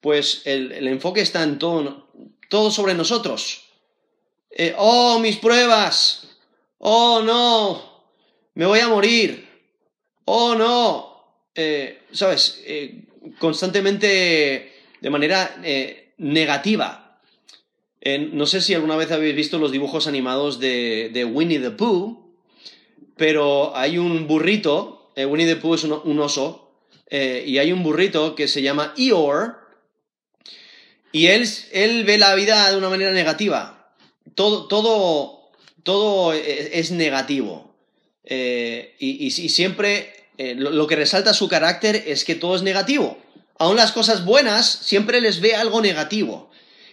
pues, 0.00 0.42
el, 0.44 0.72
el 0.72 0.86
enfoque 0.88 1.20
está 1.22 1.42
en 1.42 1.58
todo, 1.58 2.10
todo 2.48 2.70
sobre 2.70 2.94
nosotros. 2.94 3.68
Eh, 4.50 4.74
oh, 4.76 5.18
mis 5.18 5.36
pruebas, 5.36 6.28
oh, 6.78 7.22
no, 7.22 8.02
me 8.54 8.66
voy 8.66 8.80
a 8.80 8.88
morir, 8.88 9.48
oh, 10.24 10.54
no, 10.54 11.06
Eh, 11.60 12.02
¿sabes? 12.12 12.62
Eh, 12.66 13.02
constantemente 13.40 14.72
de 15.00 15.10
manera 15.10 15.60
negativa. 16.16 17.20
No 18.30 18.46
sé 18.46 18.60
si 18.60 18.74
alguna 18.74 18.94
vez 18.94 19.10
habéis 19.10 19.34
visto 19.34 19.58
los 19.58 19.72
dibujos 19.72 20.06
animados 20.06 20.60
de, 20.60 21.28
Winnie 21.28 21.58
the 21.58 21.72
Pooh, 21.72 22.32
pero 23.16 23.76
hay 23.76 23.98
un 23.98 24.28
burrito, 24.28 25.10
Winnie 25.16 25.46
the 25.46 25.56
Pooh 25.56 25.74
es 25.74 25.82
un, 25.82 26.00
un 26.04 26.20
oso, 26.20 26.70
y 27.10 27.58
hay 27.58 27.72
un 27.72 27.82
burrito 27.82 28.36
que 28.36 28.46
se 28.46 28.62
llama 28.62 28.94
Eeyore, 28.96 29.54
y 31.12 31.26
él, 31.26 31.48
él 31.72 32.04
ve 32.04 32.18
la 32.18 32.34
vida 32.34 32.70
de 32.70 32.76
una 32.76 32.88
manera 32.88 33.12
negativa. 33.12 33.92
Todo, 34.34 34.66
todo, 34.68 35.50
todo 35.82 36.32
es, 36.32 36.70
es 36.72 36.90
negativo. 36.90 37.74
Eh, 38.24 38.94
y, 38.98 39.26
y- 39.26 39.30
siempre 39.48 40.12
eh, 40.36 40.54
lo, 40.54 40.70
lo 40.70 40.86
que 40.86 40.96
resalta 40.96 41.32
su 41.32 41.48
carácter 41.48 42.04
es 42.06 42.24
que 42.24 42.34
todo 42.34 42.56
es 42.56 42.62
negativo. 42.62 43.18
Aún 43.58 43.76
las 43.76 43.92
cosas 43.92 44.24
buenas 44.24 44.66
siempre 44.68 45.20
les 45.20 45.40
ve 45.40 45.54
algo 45.54 45.80
negativo. 45.80 46.50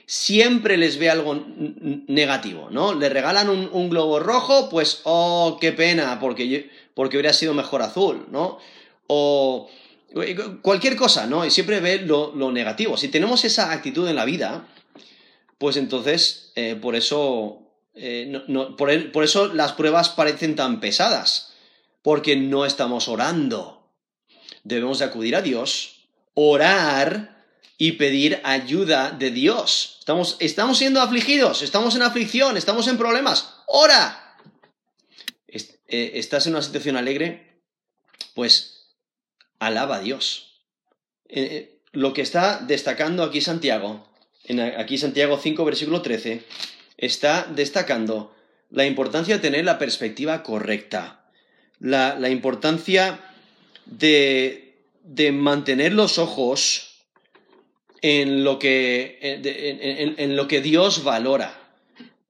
Siempre 0.07 0.77
les 0.77 0.97
ve 0.99 1.09
algo 1.09 1.43
negativo, 2.07 2.69
¿no? 2.69 2.93
Le 2.93 3.09
regalan 3.09 3.49
un, 3.49 3.69
un 3.71 3.89
globo 3.89 4.19
rojo, 4.19 4.69
pues, 4.69 5.01
oh, 5.03 5.57
qué 5.59 5.71
pena, 5.71 6.19
porque, 6.19 6.69
porque 6.93 7.17
hubiera 7.17 7.33
sido 7.33 7.55
mejor 7.55 7.81
azul, 7.81 8.27
¿no? 8.31 8.59
O 9.07 9.67
cualquier 10.61 10.95
cosa, 10.95 11.27
¿no? 11.27 11.45
Y 11.45 11.51
siempre 11.51 11.79
ve 11.81 11.99
lo, 11.99 12.31
negativo. 12.51 12.95
Si 12.97 13.09
tenemos 13.09 13.43
esa 13.43 13.71
actitud 13.71 14.07
en 14.07 14.15
la 14.15 14.25
vida, 14.25 14.67
pues 15.57 15.75
entonces, 15.77 16.51
eh, 16.55 16.75
por 16.81 16.95
eso, 16.95 17.61
eh, 17.95 18.25
no- 18.29 18.43
no- 18.47 18.75
por, 18.77 18.91
eso 19.23 19.53
las 19.53 19.73
pruebas 19.73 20.09
parecen 20.09 20.55
tan 20.55 20.79
pesadas, 20.79 21.53
porque 22.01 22.35
no 22.37 22.65
estamos 22.65 23.07
orando. 23.09 23.91
Debemos 24.63 24.99
de 24.99 25.05
acudir 25.05 25.35
a 25.35 25.41
Dios, 25.41 26.07
orar 26.33 27.43
y 27.77 27.93
pedir 27.93 28.39
ayuda 28.43 29.11
de 29.11 29.31
Dios. 29.31 29.97
Estamos, 29.99 30.37
estamos 30.39 30.77
siendo 30.77 31.01
afligidos, 31.01 31.61
estamos 31.61 31.95
en 31.95 32.03
aflicción, 32.03 32.55
estamos 32.57 32.87
en 32.87 32.97
problemas. 32.97 33.53
¡Ora! 33.67 34.37
Est- 35.47 35.75
eh, 35.87 36.11
¿Estás 36.15 36.47
en 36.47 36.53
una 36.53 36.61
situación 36.61 36.95
alegre? 36.95 37.59
Pues 38.33 38.74
alaba 39.65 39.97
a 39.97 40.01
Dios. 40.01 40.61
Eh, 41.27 41.41
eh, 41.41 41.79
lo 41.91 42.13
que 42.13 42.21
está 42.21 42.59
destacando 42.59 43.23
aquí 43.23 43.41
Santiago, 43.41 44.07
en 44.43 44.59
aquí 44.59 44.97
Santiago 44.97 45.39
5, 45.41 45.65
versículo 45.65 46.01
13, 46.01 46.43
está 46.97 47.47
destacando 47.55 48.35
la 48.69 48.85
importancia 48.85 49.35
de 49.35 49.41
tener 49.41 49.65
la 49.65 49.79
perspectiva 49.79 50.43
correcta, 50.43 51.25
la, 51.79 52.29
importancia 52.29 53.19
de, 53.85 54.77
de 55.03 55.31
mantener 55.31 55.93
los 55.93 56.17
ojos 56.17 57.05
en 58.01 58.43
lo 58.43 58.59
que, 58.59 59.17
en, 59.21 60.35
lo 60.35 60.47
que 60.47 60.61
Dios 60.61 61.03
valora. 61.03 61.61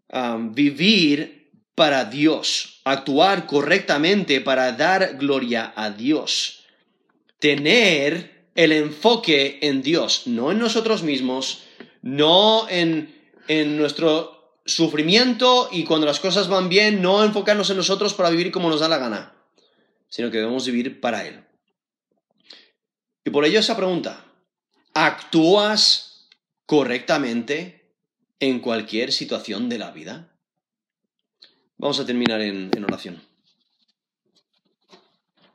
Um, 0.08 0.54
vivir 0.54 1.50
para 1.74 2.06
Dios, 2.06 2.80
actuar 2.86 3.48
correctamente 3.48 4.39
para 4.39 4.71
dar 4.71 5.17
gloria 5.17 5.74
a 5.76 5.89
Dios 5.89 6.64
tener 7.39 8.50
el 8.56 8.71
enfoque 8.71 9.60
en 9.62 9.82
Dios, 9.82 10.24
no 10.28 10.52
en 10.52 10.60
nosotros 10.60 11.04
mismos, 11.04 11.63
no 12.02 12.67
en, 12.69 13.13
en 13.48 13.78
nuestro 13.78 14.36
sufrimiento 14.65 15.69
y 15.71 15.84
cuando 15.84 16.08
las 16.08 16.19
cosas 16.19 16.48
van 16.48 16.69
bien, 16.69 17.02
no 17.02 17.24
enfocarnos 17.24 17.69
en 17.69 17.78
nosotros 17.78 18.13
para 18.13 18.30
vivir 18.30 18.52
como 18.52 18.69
nos 18.69 18.80
da 18.80 18.88
la 18.88 18.98
gana, 18.98 19.36
sino 20.10 20.32
que 20.32 20.38
debemos 20.38 20.65
vivir 20.65 21.00
para 21.00 21.28
Él. 21.28 21.43
Y 23.24 23.30
por 23.30 23.45
ello 23.45 23.60
esa 23.60 23.76
pregunta, 23.76 24.26
¿actúas 24.93 26.30
correctamente 26.65 27.91
en 28.39 28.60
cualquier 28.60 29.12
situación 29.12 29.69
de 29.69 29.78
la 29.78 29.91
vida? 29.91 30.32
Vamos 31.78 32.00
a 32.00 32.06
terminar 32.06 32.41
en, 32.41 32.71
en 32.76 32.84
oración. 32.84 33.21